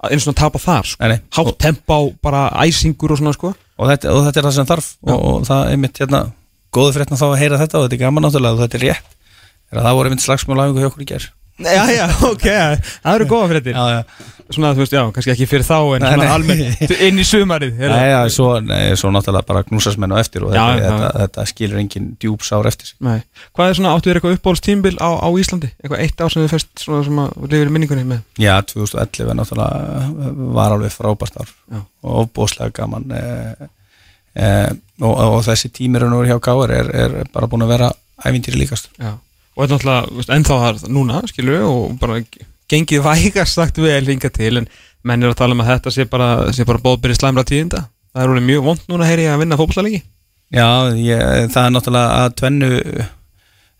eins 0.09 0.27
og 0.27 0.37
tapa 0.37 0.61
þar, 0.61 0.89
sko. 0.93 1.11
Hátt 1.37 1.59
tempo, 1.61 1.99
bara 2.23 2.47
æsingur 2.65 3.15
og 3.15 3.21
svona, 3.21 3.35
sko. 3.35 3.53
Og 3.79 3.89
þetta, 3.89 4.13
og 4.13 4.25
þetta 4.27 4.41
er 4.41 4.47
það 4.47 4.57
sem 4.57 4.69
þarf. 4.69 4.89
Og, 5.07 5.21
og 5.29 5.45
það 5.49 5.71
er 5.71 5.79
mitt 5.83 6.01
hérna 6.01 6.25
góðu 6.73 6.95
fréttina 6.97 7.19
þá 7.19 7.27
að 7.29 7.39
heyra 7.41 7.61
þetta 7.61 7.79
og 7.79 7.85
þetta 7.85 7.97
er 7.99 8.03
gaman 8.03 8.27
náttúrulega 8.27 8.57
og 8.57 8.65
þetta 8.65 8.79
er 8.79 8.85
rétt. 8.87 9.15
Er 9.71 9.79
að 9.79 9.87
það 9.87 9.97
voru 9.99 10.13
mitt 10.13 10.25
slagsmjöl 10.25 10.59
æfingu 10.63 10.83
hjá 10.83 10.89
okkur 10.91 11.05
í 11.05 11.09
ger 11.13 11.29
Já, 11.61 11.83
já, 11.93 12.05
ok, 12.25 12.45
það 13.03 13.15
eru 13.15 13.25
góða 13.29 13.59
já, 13.61 13.83
já. 13.93 14.31
Svona, 14.53 14.71
þú 14.75 14.81
veist, 14.81 14.93
já, 14.93 15.01
kannski 15.13 15.31
ekki 15.31 15.45
fyrir 15.47 15.65
þá 15.65 15.75
en 15.95 16.03
svona 16.03 16.29
almennt 16.33 16.93
inn 17.07 17.21
í 17.21 17.25
sumarið 17.25 17.77
Nei, 17.79 18.07
já, 18.09 18.19
svo, 18.33 18.47
nei, 18.65 18.95
svo 18.99 19.11
náttúrulega 19.13 19.47
bara 19.47 19.61
knúsasmenn 19.67 20.13
og 20.13 20.19
eftir 20.19 20.45
og 20.47 20.55
Já, 20.55 20.63
þetta, 20.73 20.89
þetta, 20.89 21.11
þetta 21.21 21.45
skilur 21.51 21.81
engin 21.81 22.07
djúb 22.21 22.43
sár 22.45 22.67
eftir 22.69 22.91
Nei. 23.05 23.21
Hvað 23.55 23.69
er 23.69 23.77
svona, 23.79 23.93
áttu 23.93 24.09
þér 24.09 24.19
eitthvað 24.19 24.37
uppbólstímbil 24.39 24.95
á, 24.97 25.09
á 25.13 25.27
Íslandi? 25.43 25.69
Eitthvað 25.79 26.03
eitt 26.05 26.23
ár 26.25 26.33
sem 26.33 26.43
þið 26.43 26.55
fest 26.55 26.85
svona 26.85 27.07
sem 27.07 27.21
að 27.23 27.35
lifir 27.45 27.71
í 27.71 27.75
minningunni 27.77 28.05
með? 28.09 28.23
Já, 28.41 28.53
2011 28.73 29.37
náttúrulega 29.39 30.31
var 30.59 30.77
alveg 30.77 30.95
frábært 30.97 31.37
ár 31.39 31.53
Já. 31.53 31.81
og 31.81 32.23
ofbóðslega 32.25 32.75
gaman 32.81 33.13
eh, 33.17 33.67
eh, 34.41 34.71
og, 35.01 35.13
og 35.13 35.43
þessi 35.47 35.71
tímir 35.73 36.09
og 36.09 36.25
hjá 36.27 36.39
Gáar 36.43 36.75
er, 36.81 36.95
er 37.05 37.21
bara 37.33 37.49
búin 37.49 37.65
að 37.65 37.77
vera 37.77 37.93
ævintýri 38.25 38.65
líkast 38.65 38.91
Já. 38.97 39.15
Og 39.53 39.63
þetta 39.63 39.75
er 39.75 39.77
náttúrulega, 39.77 40.35
ennþá 40.37 40.59
það 40.63 40.85
núna, 40.93 41.21
skilur 41.29 41.57
við, 41.57 41.65
og 41.69 41.97
bara 42.01 42.21
gengið 42.73 43.03
vægast 43.05 43.59
sagt 43.59 43.77
vel 43.83 44.03
hinga 44.07 44.31
til, 44.33 44.55
en 44.61 44.69
menn 45.05 45.23
er 45.23 45.33
að 45.33 45.41
tala 45.43 45.55
um 45.57 45.61
að 45.61 45.73
þetta 45.75 45.93
sé 45.93 46.07
bara, 46.09 46.29
bara 46.69 46.83
bóðbyrði 46.87 47.19
slæmra 47.19 47.45
tíðinda. 47.47 47.85
Það 48.13 48.23
er 48.23 48.33
alveg 48.33 48.47
mjög 48.47 48.65
vond 48.69 48.87
núna, 48.89 49.09
heyri 49.09 49.27
að 49.29 49.43
vinna 49.43 49.59
fótbollalegi. 49.59 50.01
Já, 50.53 50.67
ég, 50.97 51.21
það 51.53 51.67
er 51.67 51.73
náttúrulega 51.73 52.17
að 52.23 52.35
tvennu 52.39 52.71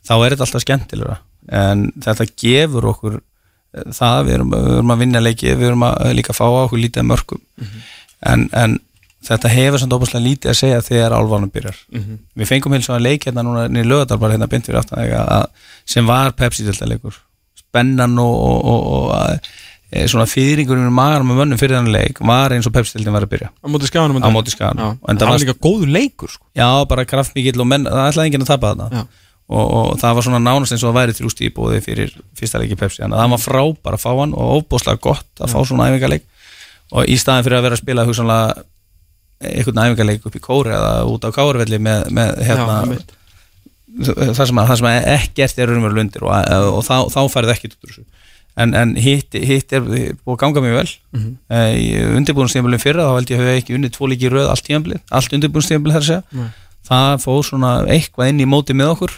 þá 0.04 0.14
er 0.16 0.34
þetta 0.34 0.48
alltaf 0.48 0.64
skemmtilegra 0.64 1.18
en 1.64 1.84
þetta 2.04 2.28
gefur 2.40 2.88
okkur 2.94 3.18
eh, 3.20 3.90
það, 3.92 4.18
við 4.28 4.38
erum, 4.38 4.56
við 4.56 4.78
erum 4.78 4.96
að 4.96 5.04
vinna 5.04 5.24
leiki 5.24 5.52
við 5.52 5.70
erum 5.72 5.86
að 5.88 6.16
líka 6.18 6.36
fá 6.36 6.46
á 6.48 6.64
okkur 6.66 6.82
lítið 6.82 7.08
mörgum 7.10 7.44
en, 8.32 8.48
en 8.56 8.78
þetta 9.28 9.52
hefur 9.54 9.82
samt 9.82 9.94
óbúslega 9.96 10.26
lítið 10.28 10.52
að 10.52 10.58
segja 10.60 10.80
þegar 10.84 11.16
álvanum 11.18 11.52
byrjar. 11.54 11.78
Mhm. 11.92 12.18
við 12.40 12.50
fengum 12.50 12.74
heils 12.76 12.90
að 12.90 13.06
leik 13.08 13.28
hérna 13.28 13.44
núna 13.46 13.68
niður 13.72 13.92
lögadal 13.92 14.20
bara 14.20 14.34
hérna 14.36 14.50
bynd 14.52 14.66
fyrir 14.68 14.80
aftan 14.82 15.00
að, 15.00 15.14
að, 15.38 15.46
sem 15.86 16.08
var 16.08 16.34
Pepsi-deltaleikur 16.40 17.20
spennan 17.64 18.18
og, 18.20 18.34
og, 18.34 18.66
og, 18.74 18.88
og 18.94 19.14
að, 19.18 19.50
e, 19.92 20.06
svona 20.12 20.28
fýringurinn 20.30 20.90
í 20.90 20.94
maður 20.94 21.26
með 21.28 21.40
mönnum 21.42 21.62
fyrir 21.62 21.80
þannig 21.80 21.96
leik 21.96 22.22
var 22.22 22.54
eins 22.54 22.68
og 22.70 22.76
Pepsi-deltin 22.76 23.16
var 23.16 23.26
að 23.26 23.34
byrja. 23.34 23.50
Á 23.50 23.68
móti 23.72 23.90
skaganum. 23.90 24.22
á 24.22 24.30
móti 24.34 24.54
skagan 24.54 24.78
Já, 24.84 24.90
En 25.10 25.18
það 25.18 25.32
var 25.32 25.44
líka 25.44 25.58
góður 25.64 25.94
leikur, 25.94 26.30
sko. 26.30 26.46
Já, 26.58 26.70
bara 26.90 27.06
kraftmikill 27.06 27.62
og 27.64 27.70
menn, 27.70 27.88
það 27.90 28.10
ætlaði 28.12 28.32
enginn 28.32 28.46
að 28.46 28.52
tapa 28.54 28.74
þarna. 28.76 29.06
Og, 29.54 29.66
og 29.76 29.88
það 30.00 30.14
var 30.16 30.24
svona 30.24 30.40
nánast 30.40 30.72
eins 30.72 30.84
og 30.84 30.94
það 30.94 31.00
væri 31.02 31.16
þrjúst 31.18 31.42
í 31.44 31.50
bóði 31.54 31.82
fyrir 31.84 32.14
fyrsta 32.40 32.62
leiki 32.62 32.78
Pepsi. 32.80 33.02
Þannig 33.04 33.18
að 33.18 33.24
það 33.24 33.34
var 33.34 33.42
frábær 33.44 33.98
að 33.98 34.04
fá 34.06 34.12
hann 34.22 34.36
og 34.38 34.54
óbúslega 34.62 35.02
gott 35.04 35.44
að 35.44 35.52
fá 35.52 35.58
svona 35.68 35.90
æfingarleik 35.92 36.24
og 36.94 37.10
í 37.10 37.18
staðin 37.20 37.44
fyrir 37.46 37.58
að 37.60 37.66
vera 37.68 37.78
að 37.78 37.82
spila 37.84 38.06
hugsanlega 38.08 38.64
einhvern 39.52 39.84
æfingarleik 39.84 40.26
upp 40.28 40.38
í 40.38 40.44
kóri 40.44 40.74
eða 40.74 40.94
út 41.10 41.28
á 41.28 41.30
kárvelli 41.36 41.80
með, 41.84 42.10
með 42.16 42.42
hérna, 42.48 42.80
það 44.02 44.46
sem, 44.50 44.60
að, 44.60 44.68
það 44.72 44.78
sem 44.82 44.90
ekkert 44.92 45.62
er 45.62 45.72
raunverulega 45.72 46.08
undir 46.08 46.28
og, 46.28 46.54
og 46.80 46.84
þá, 46.88 46.96
þá 47.14 47.22
færið 47.34 47.54
ekkert 47.56 47.78
út 47.78 47.88
úr 47.88 47.94
þessu 47.94 48.06
en, 48.60 48.74
en 48.78 48.94
hitt, 49.02 49.34
hitt 49.34 49.74
er 49.74 49.86
búið 49.86 50.36
að 50.36 50.40
ganga 50.44 50.64
mjög 50.64 50.78
vel 50.78 50.90
mm. 50.90 51.22
-hmm. 51.22 51.78
í 51.78 51.88
undirbúinnstíðanbílinn 52.20 52.84
fyrra 52.84 53.08
þá 53.08 53.16
held 53.18 53.34
ég 53.34 53.40
að 53.40 53.48
hafa 53.48 53.62
ekki 53.62 53.78
unnið 53.78 53.96
tvo 53.96 54.10
líki 54.10 54.32
röð 54.34 54.52
allt 54.54 54.70
allt 54.74 55.38
undirbúinnstíðanbílinn 55.38 55.98
þar 55.98 56.04
að 56.04 56.10
segja 56.10 56.24
Nei. 56.32 56.50
það 56.90 57.14
fóð 57.26 57.42
svona 57.50 57.74
eitthvað 57.88 58.34
inn 58.34 58.44
í 58.44 58.50
móti 58.50 58.78
með 58.78 58.94
okkur 58.94 59.16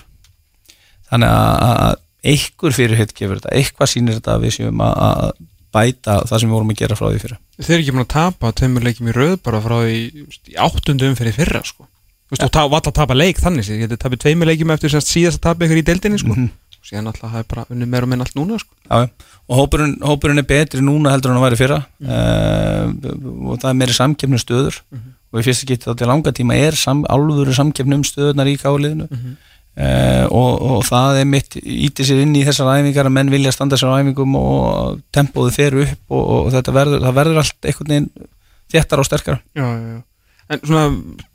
þannig 1.10 1.29
að, 1.29 1.75
að 1.86 1.96
einhver 2.25 2.74
fyrir 2.75 2.98
hitt 3.00 3.13
gefur 3.13 3.39
þetta, 3.39 3.55
eitthvað 3.55 3.91
sýnir 3.91 4.17
þetta 4.20 4.38
við 4.41 4.55
séum 4.58 4.82
að 4.82 5.36
bæta 5.75 6.22
það 6.25 6.39
sem 6.39 6.50
við 6.50 6.55
vorum 6.55 6.72
að 6.72 6.79
gera 6.82 6.98
frá 6.98 7.08
því 7.10 7.22
fyrra 7.25 7.39
Þeir 7.62 7.74
eru 7.76 7.84
ekki 7.86 7.94
búin 7.96 8.04
að 8.06 8.14
tapa 8.16 8.52
tveimur 8.52 8.84
leikjum 8.84 9.08
í 9.12 9.16
röð 9.16 9.36
bara 9.46 9.62
frá 9.64 9.76
því 9.86 10.00
þú 10.12 10.26
veist, 10.28 10.50
í 10.52 10.56
áttundu 10.60 11.08
umferði 11.12 11.34
fyrra 11.38 11.62
sko. 11.64 11.86
Þú 12.26 12.34
veist, 12.36 12.44
og 12.44 12.52
ta 12.52 12.64
valla 12.68 12.82
að 12.92 12.96
tapa 12.98 13.16
leik 13.16 13.38
þannig 13.40 13.64
séð, 13.68 13.80
getið 13.86 14.02
tapið 14.02 14.22
tveimur 14.26 14.50
leikjum 14.50 14.74
eftir 14.76 14.96
síðast 14.98 15.40
að 15.40 15.46
tapa 15.48 15.66
ykkur 15.68 15.80
í 15.82 15.86
deildinni 15.88 16.20
sko. 16.20 16.34
Mhm. 16.36 16.50
og 16.86 16.90
síðan 16.92 17.08
alltaf 17.10 17.32
það 17.32 17.40
er 17.40 17.46
bara 17.50 17.66
unni 17.74 17.86
meira 17.90 18.06
og 18.06 18.10
minn 18.12 18.22
allt 18.22 18.36
núna 18.38 18.60
sko. 18.62 18.76
Já, 18.92 19.10
og 19.50 19.58
hópurinn, 19.58 19.96
hópurinn 20.06 20.38
er 20.38 20.46
betri 20.46 20.82
núna 20.86 21.10
heldur 21.16 21.32
en 21.32 21.38
hann 21.40 21.46
væri 21.48 21.58
fyrra 21.58 21.80
Mhm. 22.00 22.10
uh, 22.12 23.50
og 23.50 23.60
það 23.62 23.70
er 23.72 23.80
meiri 23.80 23.96
samkeppnum 23.98 24.42
stöður 24.44 24.78
og 25.34 25.40
í 25.40 25.44
fyrsta 25.48 25.66
getið 25.66 25.88
þá 25.90 25.98
til 25.98 26.08
langa 26.08 26.32
tíma 26.32 26.54
er 26.56 26.76
sam, 26.78 27.04
alvöru 27.10 27.54
samkeppnum 27.58 28.04
stöðunar 28.06 28.48
í 28.52 28.58
káliðinu. 28.62 29.08
Uh, 29.79 30.25
og, 30.29 30.65
og 30.70 30.82
það 30.88 31.22
er 31.22 31.29
mitt 31.29 31.58
ítið 31.60 32.10
sér 32.10 32.24
inn 32.24 32.36
í 32.38 32.44
þessar 32.48 32.72
æfingar 32.79 33.10
að 33.10 33.15
menn 33.17 33.32
vilja 33.34 33.53
standa 33.55 33.79
sér 33.79 33.94
á 33.94 34.00
æfingum 34.00 34.36
og 34.39 35.00
tempóðu 35.15 35.53
fer 35.55 35.77
upp 35.86 36.17
og, 36.17 36.25
og 36.38 36.51
þetta 36.55 36.75
verður, 36.75 37.05
það 37.05 37.22
verður 37.22 37.41
allt 37.44 37.70
einhvern 37.70 37.94
veginn 37.94 38.12
þéttar 38.75 39.01
og 39.01 39.10
sterkar 39.10 39.41
já, 39.55 39.65
já, 39.65 39.88
já. 39.96 40.03
En 40.46 40.62
svona, 40.62 40.82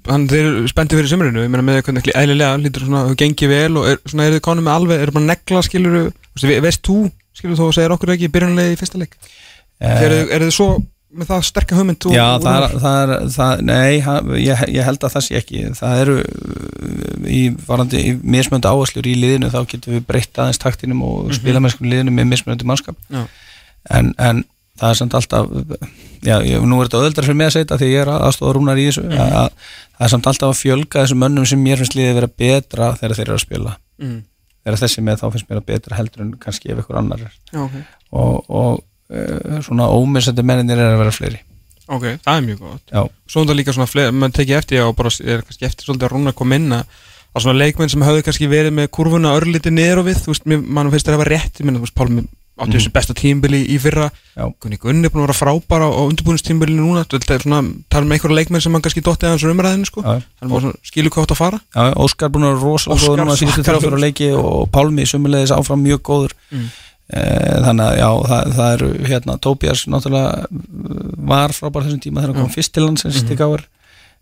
hann, 0.07 0.25
þeir 0.31 0.45
eru 0.45 0.69
spenntið 0.71 1.01
fyrir 1.01 1.11
sömurinu, 1.11 1.43
ég 1.43 1.51
meina 1.51 1.65
með 1.67 1.81
hvernig 1.83 2.05
ekki 2.05 2.13
eðlilega 2.15 2.59
lítur 2.63 2.85
svona, 2.87 3.09
þú 3.09 3.17
gengið 3.19 3.51
vel 3.51 3.79
og 3.81 3.89
er, 3.91 3.97
svona, 4.07 4.29
eru 4.29 4.37
þið 4.37 4.45
konum 4.47 4.69
með 4.69 4.77
alveg, 4.77 5.01
eru 5.03 5.15
bara 5.17 5.27
negla, 5.33 5.63
skiluru, 5.67 6.03
veist 6.39 6.85
þú, 6.87 6.99
skiluru 7.35 7.59
þú 7.59 7.71
segir 7.75 7.95
okkur 7.97 8.13
ekki 8.15 8.29
byrjunlega 8.31 8.71
í 8.71 8.79
fyrsta 8.79 9.01
leik? 9.03 9.17
Eru, 9.83 10.21
eru 10.31 10.47
þið 10.47 10.55
svo 10.55 10.69
með 11.11 11.31
það 11.31 11.47
sterka 11.49 11.79
hugmynd 11.79 12.07
Já, 12.15 12.27
það 12.43 12.57
er, 12.57 12.77
það 12.85 13.01
er 13.01 13.13
það, 13.35 13.63
nei, 13.67 13.99
ég, 14.45 14.63
ég 14.77 14.87
held 14.87 15.05
að 15.07 15.15
það 15.17 15.27
sé 15.27 15.41
ekki. 15.41 15.65
Það 15.79 16.03
eru 16.05 16.17
í 17.27 17.41
varandi 17.67 18.05
í 18.07 18.15
mismöndu 18.23 18.71
áherslur 18.71 19.09
í 19.11 19.17
liðinu 19.19 19.51
þá 19.53 19.61
getum 19.73 19.97
við 19.97 20.07
breytt 20.09 20.39
aðeins 20.39 20.63
taktinum 20.63 21.03
og 21.07 21.17
mm 21.19 21.27
-hmm. 21.27 21.41
spila 21.41 21.65
með 21.65 21.77
liðinu 21.83 22.15
með 22.15 22.31
mismöndu 22.35 22.69
mannskap. 22.69 22.97
En, 23.91 24.15
en 24.19 24.45
það 24.81 24.91
er 24.91 24.99
samt 25.01 25.15
alltaf 25.19 25.51
já, 26.25 26.37
ég, 26.47 26.65
nú 26.65 26.81
er 26.81 26.89
þetta 26.89 27.03
öðuldar 27.03 27.27
fyrir 27.27 27.39
mig 27.39 27.51
að 27.51 27.55
segja 27.55 27.67
þetta 27.67 27.81
því 27.81 27.91
ég 27.91 28.03
er 28.05 28.11
aðstofa 28.15 28.57
rúnar 28.57 28.81
í 28.81 28.89
þessu 28.89 29.07
að, 29.11 29.33
að, 29.43 29.71
það 29.97 30.07
er 30.07 30.13
samt 30.15 30.29
alltaf 30.31 30.53
að 30.53 30.61
fjölga 30.61 31.05
þessum 31.05 31.23
mönnum 31.25 31.49
sem 31.49 31.63
mér 31.63 31.81
finnst 31.81 31.97
liðið 31.99 32.19
vera 32.21 32.31
betra 32.43 32.93
þegar 33.01 33.17
þeir 33.19 33.27
eru 33.27 33.39
að 33.39 33.45
spila. 33.47 33.77
Mm. 34.01 34.21
þegar 34.65 34.79
þessi 34.81 35.05
með 35.05 35.21
þá 35.21 35.27
finnst 35.33 35.51
mér 35.51 35.61
að 35.61 35.67
betra 35.73 35.99
heldur 35.99 36.25
en 36.25 36.33
kannski 36.41 36.73
ef 36.73 36.83
ykkur 36.83 37.01
annar 37.01 37.27
er. 37.27 37.35
Já, 37.53 37.61
ok, 37.65 37.77
og, 38.21 38.51
og 38.61 38.81
svona 39.67 39.89
ómissandi 39.91 40.45
menninir 40.47 40.79
er 40.79 40.95
að 40.95 41.01
vera 41.05 41.15
fleiri. 41.15 41.41
Ok, 41.91 42.05
það 42.23 42.35
er 42.37 42.43
mjög 42.47 42.59
gott. 42.63 42.83
Já, 42.93 43.01
Svo 43.31 43.43
er 43.43 43.49
það 43.51 43.59
líka 43.59 43.75
svona, 43.75 43.91
fleiri, 43.91 44.15
mann 44.15 44.35
tekið 44.35 44.59
eftir 44.61 44.85
og 44.85 44.93
bara 44.99 45.11
er 45.27 45.41
kannski 45.47 45.67
eftir 45.67 45.89
svolítið 45.89 46.07
að 46.07 46.13
rúna 46.15 46.31
að 46.31 46.39
koma 46.39 46.59
inn 46.61 46.75
að 46.77 47.01
svona 47.39 47.59
leikmenn 47.59 47.91
sem 47.91 48.05
hafðu 48.07 48.27
kannski 48.27 48.51
verið 48.51 48.77
með 48.77 48.93
kurvuna 48.95 49.35
örlítið 49.39 49.75
niður 49.75 50.03
og 50.03 50.07
við, 50.11 50.21
þú 50.23 50.35
veist, 50.35 50.47
mann 50.47 50.93
finnst 50.93 51.09
það 51.09 51.17
að 51.17 51.23
vera 51.25 51.35
rétt, 51.35 51.59
ég 51.59 51.67
minna, 51.67 51.81
þú 51.81 51.89
veist, 51.89 51.99
Pálmi 51.99 52.27
átti 52.61 52.77
þessu 52.77 52.91
besta 52.93 53.15
tímbili 53.17 53.61
í 53.73 53.79
fyrra. 53.81 54.11
Gunni 54.61 54.77
Gunni 54.81 55.09
er 55.09 55.13
búin 55.15 55.23
að 55.25 55.31
vera 55.31 55.37
frábara 55.39 55.87
á 55.89 56.01
undirbúinistímbilinu 56.05 56.85
núna, 56.85 57.07
það 57.09 57.33
er 57.37 57.45
svona 57.47 57.61
tala 57.93 58.05
um 58.05 58.13
einhverja 58.13 58.37
leikmenn 58.37 58.65
sem 58.65 58.77
hann 58.77 58.85
kannski 58.85 59.03
dotti 59.07 59.29
aðeins 59.29 59.47
umræðinu, 59.49 59.89
sko. 59.89 60.05
Svona, 60.43 60.75
skilur 60.85 61.15
hvað 61.15 61.27
átt 61.27 61.35
að 61.37 61.41
fara. 61.41 61.61
Já, 61.73 61.95
Óskar 62.05 62.33
búin 62.35 62.45
að 62.45 62.53
vera 62.53 62.67
rosalega 62.67 63.01
góður 63.81 64.43
og 64.43 64.69
Pálmi 64.75 65.07
sumulegis 65.09 65.55
áfram 65.57 65.81
mjög 65.87 66.03
góður. 66.11 66.37
Mm. 66.53 66.69
Eh, 67.11 67.57
þannig 67.65 67.87
að 67.89 67.97
já, 67.99 68.09
það, 68.31 68.51
það 68.55 68.73
eru 68.77 68.89
hérna, 69.11 69.35
Tóbjars 69.43 69.81
náttúrulega 69.91 70.45
uh, 70.47 70.99
var 71.31 71.55
frábær 71.57 71.83
þessum 71.89 72.03
tíma 72.05 72.23
þegar 72.23 72.37
hann 72.37 72.45
kom 72.45 72.53
fyrst 72.55 72.73
til 72.77 72.85
Mhm. 72.87 73.27
til 73.27 73.37
gáður 73.41 73.65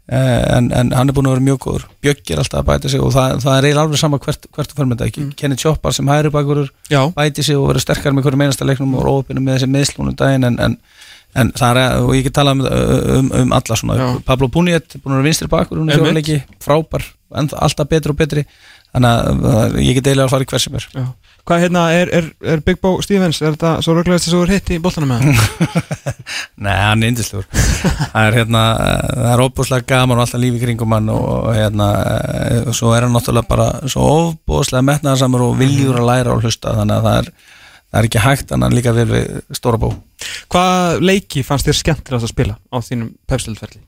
en, 0.08 0.70
en 0.72 0.90
hann 0.96 1.10
er 1.10 1.12
búin 1.12 1.26
að 1.28 1.34
vera 1.36 1.44
mjög 1.44 1.58
góður. 1.66 1.82
Bjöggi 2.00 2.32
er 2.32 2.40
alltaf 2.40 2.62
að 2.62 2.68
bæta 2.70 2.88
sig 2.88 3.02
og 3.04 3.12
það, 3.12 3.42
það 3.42 3.58
er 3.58 3.66
eiginlega 3.68 3.82
alveg 3.84 4.00
sama 4.00 4.18
hvert, 4.24 4.46
hvert 4.56 4.70
þú 4.70 4.78
fyrir 4.78 4.88
með 4.88 4.96
þetta 4.96 5.08
ekki? 5.10 5.24
Mm. 5.26 5.34
Kenny 5.36 5.58
Choppar 5.60 5.92
sem 5.92 6.08
hægri 6.08 6.30
bakurur 6.32 6.70
Já, 6.88 7.02
bæti 7.12 7.44
sig 7.44 7.58
og 7.58 7.68
verður 7.68 7.84
sterkar 7.84 8.16
með 8.16 8.24
hverju 8.24 8.40
meinasta 8.40 8.64
leiknum 8.64 8.94
og 8.96 9.04
rópinu 9.04 9.42
með 9.44 9.58
þessi 9.58 9.68
meðslunum 9.74 10.16
daginn 10.16 10.48
en, 10.48 10.56
en, 10.64 10.78
en 11.36 11.52
það 11.52 11.82
er, 11.82 11.98
og 12.06 12.14
ég 12.16 12.24
get 12.24 12.38
talað 12.40 12.56
um, 12.56 12.64
um, 13.18 13.30
um 13.42 13.52
alla 13.58 13.76
svona, 13.82 13.98
Já. 14.00 14.08
Pablo 14.32 14.48
Puniet 14.48 14.96
búin 14.96 15.12
að 15.12 15.18
vera 15.20 15.28
vinstri 15.28 15.50
bakur, 15.52 15.82
hún 15.84 15.92
er 15.92 16.48
frábær, 16.64 17.04
en 17.36 17.52
alltaf 17.52 17.92
betri 17.92 18.14
og 18.14 18.16
betri 18.16 18.46
þannig 18.94 19.48
að 19.54 19.80
ég 19.84 19.98
get 19.98 20.10
eiginlega 20.10 20.28
að 20.28 20.34
fara 20.36 20.46
í 20.46 20.52
hver 20.52 20.64
sem 20.64 20.78
er. 20.78 20.88
Já. 20.94 21.06
Hvað 21.48 21.62
hérna, 21.64 21.82
er, 21.96 22.10
er, 22.12 22.26
er 22.52 22.60
Big 22.60 22.76
Bo 22.82 22.90
Stevens, 23.00 23.38
er 23.40 23.54
þetta 23.54 23.78
svo 23.80 23.94
röglegast 23.96 24.26
þess 24.26 24.34
að 24.34 24.40
þú 24.40 24.44
er 24.44 24.50
hitt 24.52 24.72
í 24.74 24.78
boltanum 24.84 25.12
með 25.14 25.22
hann? 25.22 25.38
Nei, 26.66 26.74
hann 26.76 27.04
er 27.04 27.12
indislegur 27.14 27.46
það 27.48 28.26
er 28.26 28.36
hérna, 28.36 28.64
eh, 28.84 29.06
það 29.14 29.28
er 29.30 29.42
óbúslega 29.46 29.88
gaman 29.88 30.18
og 30.18 30.26
alltaf 30.26 30.42
lífi 30.42 30.60
kringum 30.60 30.92
hann 30.92 31.08
og 31.14 31.46
hérna 31.56 31.86
eh, 32.02 32.58
og 32.68 32.76
svo 32.76 32.92
er 32.92 33.06
hann 33.06 33.16
náttúrulega 33.16 33.48
bara 33.48 33.68
svo 33.88 34.10
óbúslega 34.18 34.84
metnaðarsamur 34.90 35.46
og 35.46 35.56
viljur 35.62 35.96
að 36.02 36.10
læra 36.10 36.34
og 36.34 36.44
hlusta 36.44 36.76
þannig 36.76 36.98
að 36.98 37.08
það 37.08 37.22
er, 37.22 37.32
það 37.78 38.02
er 38.02 38.10
ekki 38.10 38.24
hægt 38.26 38.52
en 38.52 38.66
hann 38.66 38.76
líka 38.76 38.94
vel 38.98 39.08
við 39.14 39.32
stóra 39.56 39.80
bó. 39.80 39.88
Hvað 40.52 41.00
leiki 41.08 41.46
fannst 41.48 41.70
þér 41.70 41.80
skemmtilegast 41.80 42.28
að 42.28 42.34
spila 42.34 42.58
á 42.60 42.76
þínum 42.84 43.14
pepsildferli? 43.24 43.82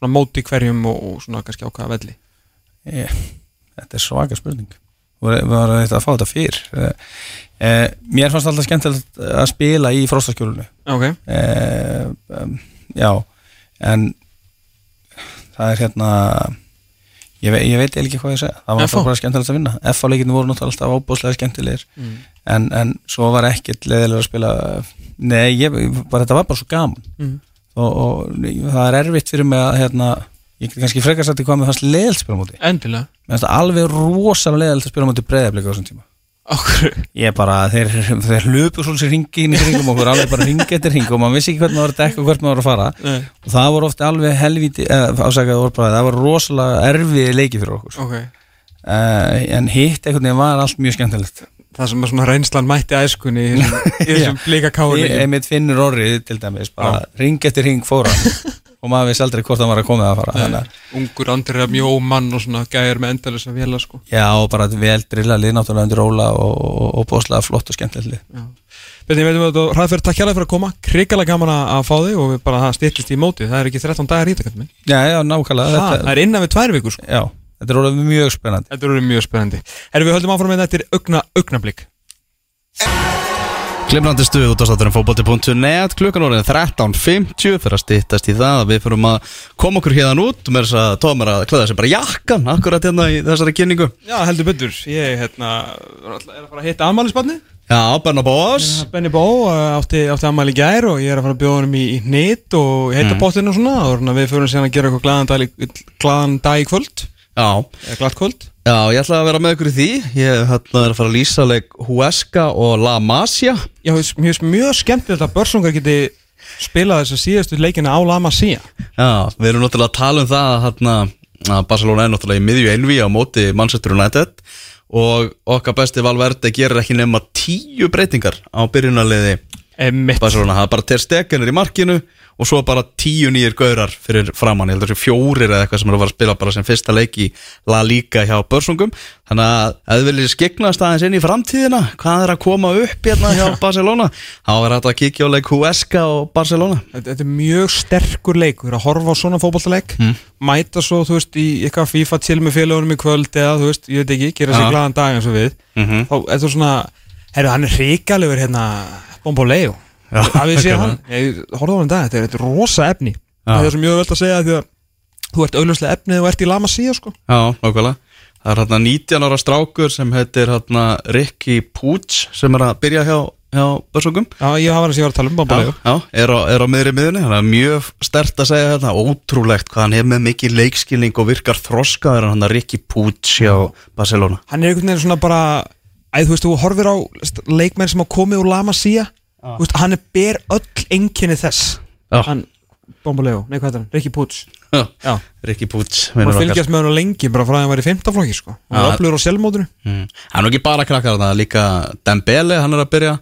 Svona 0.00 0.16
móti 0.18 0.42
hverjum 0.50 0.82
og, 0.90 1.00
og 1.12 1.22
svona 1.22 1.46
kannski 1.46 1.62
á 1.62 1.70
hvaða 1.70 1.94
velli? 1.94 2.18
Ég, 2.90 3.14
þetta 3.78 3.98
er 3.98 4.04
svaka 4.04 4.38
spurning. 4.38 4.80
Við 5.24 5.46
varum 5.48 5.78
eitthvað 5.80 5.98
að 5.98 6.04
fá 6.04 6.10
þetta 6.12 6.28
fyrr? 6.28 6.58
Eh, 6.76 7.12
eh, 7.64 7.86
mér 8.12 8.32
fannst 8.32 8.50
alltaf 8.50 8.66
skemmtilegt 8.66 9.22
að 9.24 9.46
spila 9.48 9.92
í 9.94 10.02
fróstaskjólinu 10.10 10.66
Ok, 10.92 11.06
eh, 11.32 12.10
um, 12.40 12.58
já 12.92 13.10
en 13.80 14.10
það 15.54 15.70
er 15.70 15.80
hérna 15.80 16.10
ég, 17.44 17.52
ve 17.54 17.62
ég 17.62 17.80
veit 17.80 17.96
ekki 18.00 18.20
hvað 18.20 18.34
ég 18.34 18.42
segja. 18.42 18.58
Það 18.66 18.78
var 18.78 18.86
alltaf 18.86 19.08
bara 19.08 19.20
skemmtilegt 19.20 19.50
að 19.50 19.58
vinna. 19.58 19.72
F-leikinu 19.94 20.36
voru 20.36 20.50
náttúrulega 20.50 20.72
alltaf 20.72 20.94
ábúslega 20.94 21.38
skemmtilegir. 21.38 21.86
Mm. 21.96 22.14
en, 22.54 22.68
en 22.76 22.92
svo 23.08 23.30
var 23.32 23.48
ekkert 23.48 23.88
leðilega 23.88 24.20
að 24.20 24.28
spila 24.28 24.52
nei, 25.16 25.54
ég, 25.56 25.74
bara, 26.10 26.24
þetta 26.24 26.38
var 26.38 26.48
bara 26.50 26.60
svo 26.60 26.68
gaman. 26.68 27.10
Mm. 27.20 27.34
og, 27.80 27.90
og 28.04 28.46
það 28.74 28.86
er 28.86 28.98
erfitt 29.00 29.32
fyrir 29.32 29.48
mig 29.48 29.62
að 29.62 29.78
hérna, 29.82 30.10
ég 30.62 30.70
get 30.70 30.80
kannski 30.84 31.02
frekar 31.04 31.26
sagt 31.26 31.40
hvað 31.44 31.60
mér 31.62 31.70
fannst 31.72 31.84
leðilt 31.86 32.20
spila 32.22 32.36
á 32.38 32.40
móti. 32.40 32.58
Endilega. 32.60 33.06
Mér 33.26 33.34
fannst 33.34 33.46
það 33.46 33.54
alveg 33.60 33.86
rosalega 33.94 34.64
leðilt 34.64 34.84
að 34.88 34.92
spila 34.92 35.06
á 35.06 35.10
móti 35.10 35.24
breyðablika 35.30 35.66
á 35.66 35.70
þessum 35.74 35.88
tíma. 35.90 36.04
Okkur 36.54 36.96
Ég 37.16 37.32
bara, 37.32 37.54
þeir, 37.72 37.88
þeir 38.20 38.46
hlupu 38.50 38.82
svolítið 38.84 39.14
ringi 39.14 39.44
inn 39.46 39.54
í 39.56 39.60
kringum 39.62 39.86
okkur, 39.94 40.10
alveg 40.12 40.28
bara 40.28 40.44
ringi 40.44 40.66
eftir 40.76 40.92
ring 40.92 41.06
og 41.08 41.22
maður 41.22 41.38
vissi 41.38 41.54
ekki 41.54 41.62
hvernig 41.62 41.78
maður 41.78 41.86
var 41.86 41.94
að 41.94 42.00
dekka 42.02 42.20
og 42.20 42.26
hvernig 42.28 42.44
maður 42.44 42.58
var 42.58 42.60
að 42.60 42.66
fara. 42.68 42.88
Nei, 43.00 43.22
og 43.46 43.54
það 43.54 43.68
voru 43.78 43.88
ofta 43.88 44.08
alveg 44.10 44.34
helvíti 44.42 44.84
eða, 44.84 45.24
ásakaði 45.24 45.62
orðbræði, 45.62 45.94
það 45.96 46.08
voru 46.10 46.20
rosalega 46.26 46.82
erfið 46.90 47.30
leiki 47.38 47.62
fyrir 47.62 47.76
okkur. 47.78 47.96
Ok. 48.04 48.14
Uh, 48.84 49.40
en 49.56 49.70
hitt 49.72 50.04
einhvern 50.04 50.28
veginn 50.28 50.42
var 50.42 50.60
allt 50.66 50.82
mjög 50.84 50.98
skemmtilegt. 50.98 51.46
Það 51.74 51.88
sem 51.94 52.04
að 52.04 52.12
svona 52.12 52.26
reynslan 52.28 52.68
mætti 52.68 52.98
æskunni 53.00 53.46
í 53.48 53.54
þessum- 53.62 54.04
í 54.04 54.10
þessum 54.12 54.36
blika 54.44 54.68
Ég 54.68 54.76
káli 54.76 55.08
einmitt 55.16 55.48
finnur 55.48 55.80
orrið 55.88 56.20
til 56.28 56.36
dæmis 56.44 56.68
bara 56.76 57.00
ring 57.18 57.40
eftir 57.48 57.64
ring 57.66 57.80
fóra 57.88 58.12
og 58.84 58.92
maður 58.92 59.10
vissi 59.10 59.24
aldrei 59.24 59.40
hvort 59.40 59.60
það 59.62 59.70
var 59.70 59.80
að 59.80 59.86
koma 59.88 60.10
að 60.10 60.18
fara 60.20 60.62
Ungur 60.98 61.30
andrið 61.32 61.70
mjó 61.72 61.92
mann 62.04 62.28
og 62.36 62.42
svona 62.44 62.64
gæðir 62.70 63.00
með 63.00 63.14
endalins 63.14 63.46
að 63.48 63.56
vela 63.62 63.80
sko. 63.80 64.00
Já, 64.10 64.26
og 64.36 64.50
bara 64.52 64.68
vel 64.68 65.00
drilla 65.08 65.38
lið 65.40 65.54
náttúrulega 65.56 65.88
undir 65.88 66.00
róla 66.02 66.26
og, 66.36 66.52
og, 66.52 66.90
og 67.00 67.08
bóðslega 67.08 67.40
flott 67.46 67.72
og 67.72 67.78
skemmtilegt 67.78 68.12
lið. 68.12 68.20
Beti, 69.08 69.24
veitum 69.24 69.42
við 69.42 69.58
að 69.60 69.72
Ræðferð, 69.78 70.04
takk 70.04 70.20
hérlega 70.20 70.36
fyrir 70.36 70.46
að 70.46 70.52
koma. 70.52 70.70
Krikalega 70.84 71.32
gaman 71.32 71.52
að 71.54 71.82
fá 71.88 71.96
þig 71.96 72.20
og 72.20 72.30
við 72.34 72.38
bara 72.46 72.60
það 72.62 72.76
styrtist 72.78 73.12
í 73.12 73.18
móti 73.20 73.48
Það 73.50 73.58
er 73.58 73.68
ekki 73.70 73.82
13 73.82 74.08
dagar 74.12 74.30
í 74.30 74.36
þetta 74.38 74.54
minn. 74.60 74.70
Já, 74.88 74.98
já, 75.10 75.18
nákvæmlega. 75.28 75.74
Það 75.74 75.90
þetta, 75.90 76.14
er 76.14 76.22
innan 76.24 76.44
við 76.44 76.54
tvær 76.54 76.74
vikur 76.78 76.96
sko. 76.96 77.04
Já, 77.04 77.22
þetta 77.60 77.74
er 77.74 77.80
orðið 77.82 78.08
mjög 78.14 78.32
spennandi. 78.38 78.72
Þetta 78.72 78.88
eru 78.88 79.04
mjög 79.10 79.26
spennandi. 79.28 79.60
Erum 79.92 80.08
við 80.08 80.16
höldum 80.18 80.34
áfram 80.38 80.54
með 80.54 80.64
þetta. 80.64 80.80
Er 80.80 80.84
augna, 80.96 81.20
Glimrandi 83.90 84.24
stuð 84.26 84.52
út 84.52 84.62
á 84.62 84.66
státturinn 84.66 84.94
fókbóti.net 84.94 85.94
klukkan 85.98 86.24
orðin 86.26 86.44
13.50 86.46 87.58
fyrir 87.62 87.76
að 87.76 87.82
stýttast 87.82 88.28
í 88.32 88.34
það 88.34 88.60
að 88.62 88.70
við 88.72 88.80
fyrir 88.84 89.08
að 89.10 89.34
koma 89.60 89.80
okkur 89.80 89.96
hérna 89.98 90.24
út 90.24 90.50
með 90.50 90.66
þess 90.66 90.78
að 90.80 90.94
tóma 91.04 91.26
að 91.30 91.44
klæða 91.50 91.66
sér 91.70 91.78
bara 91.78 91.90
jakkan 91.92 92.48
akkurat 92.54 92.88
hérna 92.88 93.08
í 93.12 93.20
þessari 93.26 93.54
kynningu. 93.54 93.90
Já, 94.08 94.16
heldur 94.28 94.48
betur. 94.48 94.78
Ég 94.90 95.18
hérna, 95.20 95.50
er 96.00 96.16
að 96.16 96.48
fara 96.48 96.62
að 96.62 96.68
hitta 96.70 96.88
ammælisbarni 96.88 97.38
Já, 97.64 97.96
Benna 98.04 98.20
Bós 98.20 98.84
Benny 98.92 99.08
Bó 99.08 99.48
uh, 99.48 99.78
átti, 99.78 100.02
átti 100.12 100.28
ammæli 100.28 100.52
í 100.52 100.58
gær 100.58 100.84
og 100.90 100.98
ég 101.00 101.14
er 101.14 101.20
að 101.20 101.24
fara 101.24 101.36
að 101.36 101.40
bjóða 101.40 101.60
honum 101.62 101.78
í, 101.80 101.84
í 101.94 102.00
hnit 102.04 102.56
og 102.58 102.92
heita 102.92 103.14
mm. 103.14 103.22
og 103.24 103.32
svona. 103.56 103.76
Og 103.88 103.98
svona 104.02 104.16
við 104.18 104.30
fyrir 104.32 104.48
að 104.60 104.74
gera 104.74 104.90
eitthvað 104.90 105.06
glaðan 106.04 106.40
dag 106.44 106.60
í 106.60 106.68
kvöld 106.68 107.06
Já, 107.34 107.64
glatt 107.98 108.14
kvöld? 108.18 108.44
Já, 108.64 108.76
ég 108.94 109.00
ætla 109.02 109.18
að 109.20 109.26
vera 109.28 109.40
með 109.42 109.54
ykkur 109.56 109.68
í 109.68 109.74
því. 109.76 109.88
Ég 110.16 110.44
hérna 110.48 110.82
er 110.84 110.92
að 110.92 110.98
fara 111.00 111.10
að 111.10 111.16
lýsa 111.18 111.46
leik 111.48 111.74
Huesca 111.88 112.44
og 112.54 112.76
La 112.80 112.94
Masia. 113.02 113.56
Já, 113.84 113.92
mér 113.92 114.30
finnst 114.30 114.44
mjög 114.46 114.78
skemmtilegt 114.78 115.24
að 115.26 115.34
börsungar 115.34 115.74
geti 115.74 115.96
spilað 116.62 117.02
þess 117.02 117.16
að 117.16 117.22
síðastu 117.24 117.58
leikina 117.58 117.92
á 117.92 118.00
La 118.06 118.20
Masia. 118.22 118.62
Já, 118.94 119.10
við 119.36 119.50
erum 119.50 119.66
náttúrulega 119.66 119.90
að 119.90 119.98
tala 119.98 120.24
um 120.24 120.30
það 120.30 120.52
að, 120.52 120.62
hérna, 120.68 120.94
að 121.58 121.66
Barcelona 121.72 122.06
er 122.06 122.14
náttúrulega 122.14 122.42
í 122.44 122.46
miðju 122.46 122.72
einví 122.72 123.00
á 123.02 123.08
móti 123.10 123.48
Manchester 123.56 123.96
United 123.96 124.46
og 124.94 125.34
okkar 125.50 125.74
besti 125.76 126.04
Valverde 126.04 126.54
gerir 126.54 126.80
ekki 126.80 126.94
nema 126.96 127.20
tíu 127.34 127.90
breytingar 127.90 128.38
á 128.54 128.62
byrjunarliði 128.70 129.40
Barcelona, 129.76 130.54
það 130.54 130.62
er 130.66 130.70
bara 130.76 130.82
Ter 130.86 130.98
Stegen 131.02 131.42
er 131.42 131.50
í 131.50 131.54
markinu 131.54 132.00
og 132.34 132.48
svo 132.48 132.62
bara 132.66 132.82
tíu 132.98 133.30
nýjir 133.30 133.54
gaurar 133.54 133.92
fyrir 133.92 134.32
framann, 134.34 134.68
ég 134.68 134.74
held 134.74 134.82
að 134.82 134.90
þessi 134.90 135.04
fjórir 135.04 135.52
eða 135.52 135.60
eitthvað 135.62 135.80
sem 135.80 135.90
er 135.90 135.94
að 135.94 136.00
fara 136.02 136.10
að 136.10 136.14
spila 136.16 136.34
bara 136.40 136.52
sem 136.56 136.64
fyrsta 136.66 136.94
leik 136.96 137.18
í 137.22 137.26
La 137.70 137.82
Liga 137.86 138.24
hjá 138.26 138.40
Börsungum. 138.50 138.90
Þannig 139.30 139.44
að 139.44 139.76
ef 139.86 140.00
þið 140.00 140.08
viljið 140.08 140.32
skiknast 140.32 140.82
aðeins 140.82 141.04
inn 141.06 141.14
í 141.14 141.20
framtíðina 141.22 141.80
hvað 142.00 142.24
er 142.24 142.32
að 142.34 142.40
koma 142.42 142.72
upp 142.74 143.06
hérna 143.06 143.30
hjá 143.38 143.44
Barcelona? 143.62 144.08
Þá 144.42 144.52
er 144.56 144.74
þetta 144.74 144.90
að 144.90 144.98
kíkja 145.02 145.28
á 145.30 145.34
leik 145.34 145.52
Huesca 145.54 146.02
og 146.10 146.32
Barcelona. 146.34 146.80
Þetta 146.90 147.12
þetta 147.12 147.24
er 147.26 147.30
mjög 147.38 147.70
sterkur 147.76 148.40
leikur 148.42 148.74
að 148.74 148.84
horfa 148.88 149.14
á 149.14 149.20
svona 149.22 149.42
fótballtaleik 149.42 149.94
Mm. 149.94 150.14
mæta 150.42 150.82
svo, 150.82 151.04
þú 151.06 151.14
veist, 151.20 151.36
í 151.38 151.46
eitthvað 151.64 151.92
FIFA 151.92 152.18
til 152.18 152.40
með 152.42 152.56
félagunum 152.58 152.92
í 152.92 152.98
kvöld 152.98 153.30
eða, 153.30 153.54
þú 153.62 153.70
veist, 153.70 153.88
ég 153.88 154.02
veit 154.02 154.10
ekki 154.10 154.34
gera 154.40 154.52
sér 154.58 154.66
Já. 154.66 154.70
glaðan 154.74 154.94
dag 154.98 155.14
eins 155.14 155.26
og 155.30 155.34
við. 155.38 155.52
Mm 155.76 155.86
-hmm. 155.86 156.06
þá 156.10 156.14
er 156.32 156.38
það 156.38 156.50
svona, 156.50 156.86
herru, 157.32 157.48
hann 157.48 157.64
er 157.64 157.70
hrikalegur 157.70 158.38
hérna, 158.42 158.64
Bomboleo 159.24 159.74
hafið 160.14 160.62
séð 160.62 160.76
ok. 160.76 160.80
hann, 160.82 160.96
ég 161.10 161.42
horfði 161.58 161.74
á 161.74 161.80
hann 161.80 161.92
dag 161.92 162.06
þetta 162.06 162.20
er, 162.20 162.28
er 162.28 162.44
rosa 162.44 162.88
efni. 162.92 163.14
Það 163.44 163.68
er 163.68 163.74
svo 163.74 163.82
mjög 163.82 164.00
völd 164.00 164.14
að 164.14 164.20
segja 164.22 164.40
því 164.40 164.56
að 164.56 164.66
þú 165.34 165.46
ert 165.46 165.60
augljóslega 165.60 165.98
efnið 165.98 166.22
og 166.22 166.28
ert 166.30 166.42
í 166.44 166.48
Lama 166.48 166.70
Sia 166.70 166.96
sko. 166.96 167.14
Já, 167.28 167.38
nákvæmlega. 167.60 167.96
Það 168.44 168.52
er 168.52 168.60
hérna 168.60 168.82
19 168.84 169.24
ára 169.24 169.38
strákur 169.40 169.92
sem 169.92 170.10
heitir 170.12 170.52
hérna 170.52 170.84
Ricky 171.16 171.62
Puig 171.64 172.20
sem 172.36 172.56
er 172.58 172.64
að 172.66 172.74
byrja 172.82 173.04
hjá, 173.08 173.16
hjá 173.56 173.64
Börsungum. 173.94 174.26
Já, 174.36 174.48
ég 174.60 174.76
hafa 174.76 174.84
hann 174.84 174.94
sem 174.94 175.00
ég 175.00 175.08
var 175.08 175.14
að 175.14 175.18
tala 175.18 175.32
um, 175.32 175.38
Bambalegu 175.38 175.72
Já, 175.72 175.86
já, 175.88 175.94
er 176.22 176.32
á, 176.36 176.38
er 176.52 176.64
á 176.64 176.66
miðri 176.68 176.92
miðunni 176.92 177.22
Þannig 177.24 177.38
að 177.38 177.48
mjög 177.48 177.88
stert 178.04 178.42
að 178.44 178.50
segja 178.50 178.74
þetta 178.74 178.92
Ótrúlegt 179.00 179.72
hvað 179.72 179.86
hann 179.86 179.96
hefur 179.96 180.10
með 180.12 180.26
mikið 180.28 180.58
leikskilning 180.60 181.22
Og 181.22 181.30
virkar 181.30 181.62
þroskaður 181.64 182.28
Hann 182.34 182.44
að 182.44 182.54
Ricky 182.58 182.82
Pucci 182.84 183.48
á 183.48 183.58
Barcelona. 183.96 184.42
Hann 184.52 184.60
er 184.60 184.74
einhvern 184.74 184.92
veginn 184.92 185.04
svona 185.06 185.18
bara 185.24 185.40
Æ, 186.14 186.22
þú 186.24 186.34
veist, 186.34 186.46
þú 186.46 186.56
horfir 186.62 186.86
á 186.86 186.96
leikmenn 187.50 187.90
sem 187.90 188.02
á 188.02 188.06
komið 188.06 188.44
úr 188.44 188.50
Lama 188.52 188.74
Sia 188.76 189.08
Þú 189.44 189.60
veist, 189.60 189.76
Hann 189.76 189.92
er 189.92 190.00
ber 190.14 190.38
öll 190.54 190.84
einkenni 190.94 191.36
þess. 191.36 191.78
Já. 192.08 192.22
Hann, 192.24 192.44
Bambalegu, 193.04 193.42
nei 193.50 193.58
hvað 193.58 193.74
er 193.74 193.78
hann, 193.80 193.88
Ricky 193.92 194.12
Puig. 194.12 194.38
Já, 194.74 194.86
Já, 195.04 195.12
Ricky 195.46 195.66
Pucci 195.70 196.08
hann 196.10 196.22
vinnur 196.24 196.32
okkar. 196.34 196.40
fylgjast 196.42 196.70
með 196.72 196.80
hann 196.82 196.96
lengi 196.96 197.28
bara 197.30 197.44
frá 197.46 197.58
að 197.58 197.62
hann 197.62 197.70
var 197.70 197.82
í 197.82 197.84
15 197.86 198.14
flokki 198.16 198.34
sko. 198.34 198.54
Hann 198.72 198.86
var 198.86 198.96
öflugur 198.96 199.16
á 199.16 199.24
sjálfmótinu. 199.24 199.66
Mm. 199.84 200.08
Hann 200.32 200.44
er 200.44 200.50
ekki 200.50 200.62
bara 200.64 200.86
krakkar 200.88 201.20
Það 201.20 201.30
er 201.30 201.38
líka 201.38 201.62
Dembele, 202.08 202.58
hann 202.64 202.74
er 202.74 202.82
að 202.82 202.90
byrja. 202.96 203.14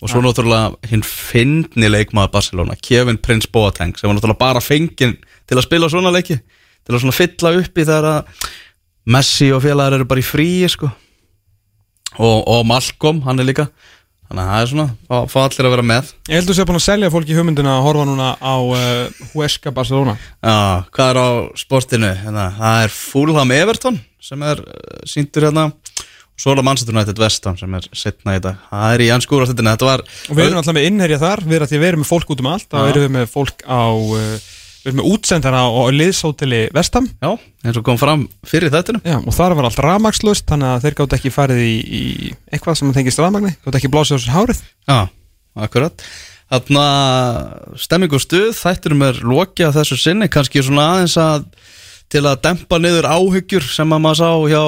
Og 0.00 0.08
svo 0.08 0.22
náttúrulega 0.24 0.88
hinn 0.88 1.02
fyndni 1.04 1.90
leikmaður 1.90 2.32
Barcelona 2.32 2.76
Kevin 2.80 3.18
Prince 3.20 3.50
Boateng 3.52 3.98
Sem 3.98 4.08
var 4.08 4.16
náttúrulega 4.16 4.40
bara 4.40 4.62
fenginn 4.64 5.18
til 5.44 5.58
að 5.58 5.66
spila 5.66 5.90
svona 5.92 6.12
leiki 6.14 6.38
Til 6.40 6.94
að 6.94 7.02
svona 7.02 7.16
fylla 7.18 7.52
upp 7.58 7.76
í 7.76 7.84
þegar 7.84 8.08
að 8.08 8.46
Messi 9.12 9.50
og 9.52 9.60
félagar 9.64 9.98
eru 9.98 10.06
bara 10.08 10.22
í 10.22 10.24
fríi 10.24 10.68
sko. 10.72 10.88
Og, 12.18 12.36
og 12.48 12.66
Malcolm, 12.68 13.22
hann 13.26 13.42
er 13.42 13.48
líka. 13.48 13.68
Þannig 14.30 14.44
að 14.44 14.50
það 14.50 14.60
er 14.62 14.68
svona 14.70 14.84
Fá, 15.10 15.16
fá 15.26 15.38
allir 15.42 15.66
að 15.66 15.72
vera 15.74 15.84
með. 15.90 16.10
Ég 16.30 16.38
held 16.38 16.44
að 16.44 16.52
þú 16.52 16.54
sé 16.54 16.66
búin 16.68 16.78
að 16.78 16.84
selja 16.84 17.10
fólki 17.10 17.34
hugmyndina 17.34 17.72
að 17.74 17.86
horfa 17.88 18.04
núna 18.06 18.28
á 18.38 18.54
uh, 18.62 19.24
Huesca 19.32 19.72
Barcelona. 19.74 20.14
Já, 20.38 20.58
hvað 20.94 21.10
er 21.10 21.18
á 21.18 21.28
sportinu? 21.58 22.10
Hérna, 22.20 22.44
það 22.60 22.84
er 22.84 22.94
Fulham 22.94 23.54
Everton 23.56 23.98
sem 24.22 24.46
er 24.46 24.62
uh, 24.62 25.00
síndur 25.10 25.48
hérna. 25.48 25.66
Og 25.74 26.44
svo 26.44 26.54
er 26.54 26.60
það 26.62 26.68
United 26.94 27.18
West 27.20 27.50
Ham 27.50 27.58
sem 27.58 27.74
er 27.80 27.90
setna 27.90 28.38
í 28.38 28.44
dag. 28.46 28.62
Það 28.70 28.94
er 28.94 29.04
í 29.04 29.10
anskúra 29.16 29.50
þetta 29.74 29.90
var 29.90 30.06
Og 30.06 30.38
við 30.38 30.46
erum 30.46 30.62
alltaf 30.62 30.78
með 30.78 30.86
innherja 30.92 31.18
þar, 31.20 31.42
við 31.50 31.58
erum 31.58 31.66
að 31.66 31.74
að 31.74 32.04
með 32.04 32.10
fólk 32.14 32.30
út 32.30 32.44
um 32.44 32.52
allt. 32.54 32.70
Þá 32.70 32.80
erum 32.84 33.06
við 33.08 33.12
með 33.18 33.28
fólk 33.34 33.66
á 33.66 33.82
uh, 33.90 34.48
við 34.80 34.90
erum 34.90 35.00
með 35.00 35.08
útsendara 35.12 35.60
á, 35.60 35.68
liðshóteli 35.92 36.60
Vestam 36.74 37.08
já, 37.10 37.30
eins 37.64 37.78
og 37.78 37.84
kom 37.84 37.98
fram 38.00 38.24
fyrir 38.48 38.72
þættinu 38.72 39.02
Já, 39.04 39.18
og 39.18 39.34
þar 39.36 39.56
var 39.58 39.68
allt 39.68 39.82
rafmagnslust 39.84 40.46
þannig 40.48 40.70
að 40.70 40.86
þeir 40.86 40.96
gátt 41.00 41.16
ekki 41.18 41.32
farið 41.34 41.62
í, 41.66 41.74
í 41.80 42.02
eitthvað 42.50 42.80
sem 42.80 42.94
tengist 42.96 43.20
rafmagni, 43.20 43.52
gátt 43.64 43.80
ekki 43.80 43.92
blásið 43.92 44.16
á 44.16 44.22
sér 44.24 44.36
hárið. 44.38 44.62
Já, 44.88 45.00
akkurat. 45.66 46.06
Þarna 46.50 46.86
stemming 47.78 48.16
og 48.16 48.24
stuð 48.24 48.48
þætturum 48.58 49.04
er 49.06 49.20
lokið 49.22 49.68
að 49.68 49.76
þessu 49.80 50.00
sinni 50.00 50.30
kannski 50.32 50.64
svona 50.66 50.88
aðeins 50.96 51.18
að 51.20 51.44
til 52.10 52.24
að 52.26 52.40
dempa 52.42 52.80
niður 52.82 53.06
áhyggjur 53.06 53.68
sem 53.70 53.92
að 53.94 54.02
maður 54.02 54.18
sá 54.18 54.30
hjá 54.50 54.62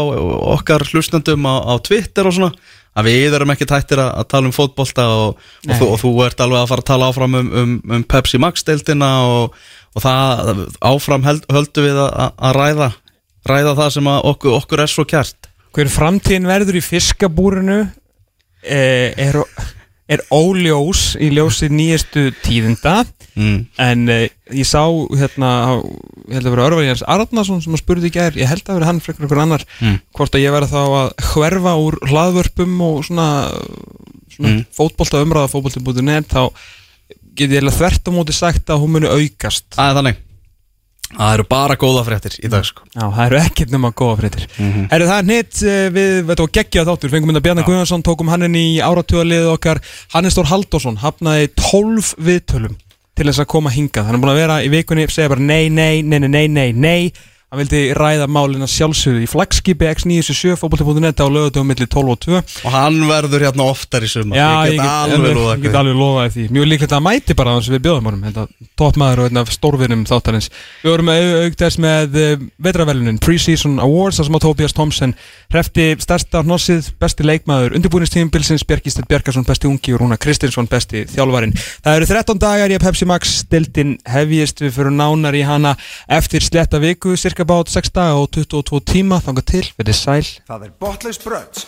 okkar 0.52 0.84
hlustendum 0.92 1.48
á, 1.48 1.54
á 1.58 1.74
Twitter 1.82 2.28
og 2.28 2.36
svona 2.36 2.52
að 2.92 3.08
við 3.08 3.36
erum 3.38 3.52
ekki 3.54 3.66
tættir 3.68 4.02
að, 4.02 4.10
að 4.20 4.28
tala 4.30 4.50
um 4.50 4.54
fótbolta 4.54 5.06
og, 5.10 5.44
og, 5.64 5.72
þú, 5.72 5.88
og 5.88 6.00
þú 6.02 6.12
ert 6.26 6.42
alveg 6.44 6.60
að 6.60 6.70
fara 6.70 6.84
að 6.84 6.90
tala 6.90 7.08
áfram 7.08 7.38
um, 7.38 7.52
um, 7.62 7.72
um 7.96 8.04
Pepsi 8.04 8.40
Max 8.42 8.66
deildina 8.68 9.10
og, 9.26 9.56
og 9.92 10.04
það 10.04 10.52
áfram 10.92 11.26
held, 11.26 11.46
höldu 11.52 11.86
við 11.86 11.98
að, 12.00 12.32
að 12.36 12.58
ræða 12.58 12.90
ræða 13.48 13.74
það 13.80 13.90
sem 13.96 14.10
okkur, 14.12 14.56
okkur 14.60 14.84
er 14.84 14.92
svo 14.92 15.06
kjært 15.08 15.50
Hver 15.72 15.88
framtíðin 15.88 16.48
verður 16.50 16.76
í 16.76 16.84
fiskabúrinu 16.84 17.78
eh, 18.62 19.12
er, 19.16 19.38
er 20.12 20.22
óljós 20.32 21.14
í 21.16 21.30
ljósi 21.32 21.70
nýjastu 21.72 22.26
tíðinda 22.44 23.02
mm. 23.34 23.58
en 23.80 24.02
eh, 24.12 24.26
ég 24.52 24.68
sá 24.68 24.82
hérna, 25.16 25.52
ég 26.28 26.36
held 26.36 26.50
að 26.50 26.54
vera 26.56 26.66
Örvar 26.68 26.86
Jens 26.86 27.04
Arnason 27.08 27.62
sem 27.64 27.72
að 27.76 27.82
spurði 27.82 28.10
í 28.10 28.14
gær, 28.14 28.36
ég 28.36 28.50
held 28.50 28.68
að 28.68 28.78
vera 28.78 28.90
hann 28.90 29.00
frekar 29.04 29.26
einhver 29.26 29.42
annar, 29.44 29.64
Mm. 29.80 29.96
hvort 30.16 30.36
að 30.36 30.44
ég 30.44 30.54
verði 30.54 30.70
þá 30.74 30.82
að 30.84 31.08
hverfa 31.32 31.72
úr 31.86 31.98
hlaðvörpum 32.10 32.76
og 32.88 33.00
svona, 33.08 33.28
svona 34.36 34.52
Mm. 34.52 34.62
fótbolta 34.76 35.24
umræða 35.24 35.50
fótbolti.net 35.52 36.28
þá 36.28 36.52
get 37.36 37.54
ég 37.54 37.72
þvert 37.72 38.08
á 38.08 38.10
móti 38.14 38.36
sagt 38.36 38.70
að 38.72 38.84
hún 38.84 38.94
muni 38.96 39.10
aukast. 39.10 39.66
Er 39.76 39.96
þannig. 39.98 40.20
Það 41.12 41.34
eru 41.34 41.44
bara 41.50 41.74
góða 41.76 42.04
fréttir 42.06 42.38
í 42.40 42.48
dag 42.48 42.64
sko. 42.64 42.86
Já, 42.94 43.02
það 43.04 43.24
eru 43.26 43.38
ekkert 43.42 43.72
nema 43.74 43.90
góða 43.92 44.14
fréttir. 44.22 44.46
Mhm. 44.56 44.86
Herru, 44.88 45.08
það 45.10 45.18
er 45.18 45.26
nýtt 45.28 45.58
við, 45.92 46.14
þetta 46.30 46.46
var 46.46 46.54
geggjað 46.56 46.88
þáttur. 46.88 47.12
Fengum 47.12 47.28
mynda 47.28 47.42
Bjarni 47.44 47.64
Guðjónsson, 47.66 48.04
tókum 48.06 48.30
hann 48.32 48.46
inn 48.48 48.56
í 48.56 48.80
áratugalið 48.80 49.50
okkar. 49.52 49.82
Hannes 50.14 50.38
Þór 50.38 50.48
Halldórsson 50.52 50.96
hafnaði 51.02 51.50
12 51.60 52.14
viðtölum 52.16 52.78
til 53.12 53.28
þess 53.28 53.44
að 53.44 53.50
koma 53.52 53.74
hingað. 53.74 54.08
Hann 54.08 54.16
er 54.16 54.22
búin 54.22 54.32
að 54.32 54.40
vera 54.40 54.56
í 54.64 54.72
vikunni, 54.72 55.04
segja 55.12 55.28
bara 55.28 55.44
nei, 55.44 55.68
nei, 55.68 56.00
nei, 56.00 56.18
nei, 56.18 56.48
nei, 56.48 56.72
nei 56.72 57.12
Hann 57.52 57.60
vildi 57.60 57.90
ræða 57.92 58.24
málina 58.32 58.64
sjálfsögðu 58.64 59.20
í 59.20 59.28
flagskipi 59.28 59.84
X977 59.90 60.54
fótbolti.net 60.56 61.18
á 61.20 61.28
lögutum 61.28 61.66
milli 61.68 61.84
12 61.84 62.12
og 62.14 62.20
2 62.24 62.36
Og 62.40 62.72
hann 62.72 62.94
verður 63.04 63.42
hérna 63.44 63.66
oftar 63.68 64.00
í 64.00 64.08
sumar. 64.08 64.38
Já, 64.38 64.70
Ég 64.70 64.78
get 64.78 64.88
alveg 64.88 65.36
ég 65.36 65.66
get 65.66 65.76
alveg 65.76 65.98
lofaði 66.00 66.32
því. 66.32 66.44
Mjög 66.56 66.70
líklegt 66.70 66.94
að 66.96 67.02
mæti 67.04 67.36
bara 67.36 67.52
þannig 67.52 67.66
sem 67.66 67.74
við 67.76 67.82
bjóðum 67.84 68.08
honum 68.08 68.48
toppmaður 68.80 69.20
og 69.20 69.28
einn 69.28 69.40
af 69.42 69.52
stórvinum 69.52 70.06
þáttarins. 70.08 70.48
Við 70.80 70.92
vorum 70.94 71.10
með 71.10 71.28
auk 71.42 71.58
þess 71.60 71.76
með 71.84 72.16
uh, 72.22 72.46
vetravelunin 72.64 73.20
Pre-Season 73.20 73.76
Awards 73.84 74.16
þar 74.16 74.30
sem 74.30 74.40
að 74.40 74.44
Tobias 74.46 74.76
Thompson 74.78 75.12
hrefti 75.52 75.86
stærsta 76.00 76.40
hnossið 76.46 76.88
besti 77.04 77.28
leikmaður 77.28 77.76
undirbúinistímbilsins 77.76 78.64
Bjarkistedt 78.64 79.12
Bjarkarsson 79.12 79.44
besti 79.44 79.68
ungi 79.68 79.92
og 79.92 80.00
Rúna 80.00 80.16
Kristinsson 80.16 80.70
besti 80.72 81.04
þjálfarin 81.12 81.52
Það 81.52 82.00
eru 82.00 82.08
13 82.14 82.42
dagar 82.48 82.72
í 82.72 82.80
að 82.80 82.84
Pepsi 82.86 83.10
Max 83.12 83.36
stildin 83.44 83.98
hefjist. 84.08 84.64
Við 84.64 84.72
fyrir 87.42 87.50
bát 87.50 87.68
6 87.68 87.90
daga 87.90 88.18
og 88.20 88.28
22 88.30 88.80
tíma 88.86 89.18
þangað 89.18 89.46
til, 89.50 89.64
verið 89.78 89.96
sæl. 89.98 90.26
Það 90.46 90.66
er 90.66 90.72
botlaus 90.78 91.18
bröds, 91.18 91.66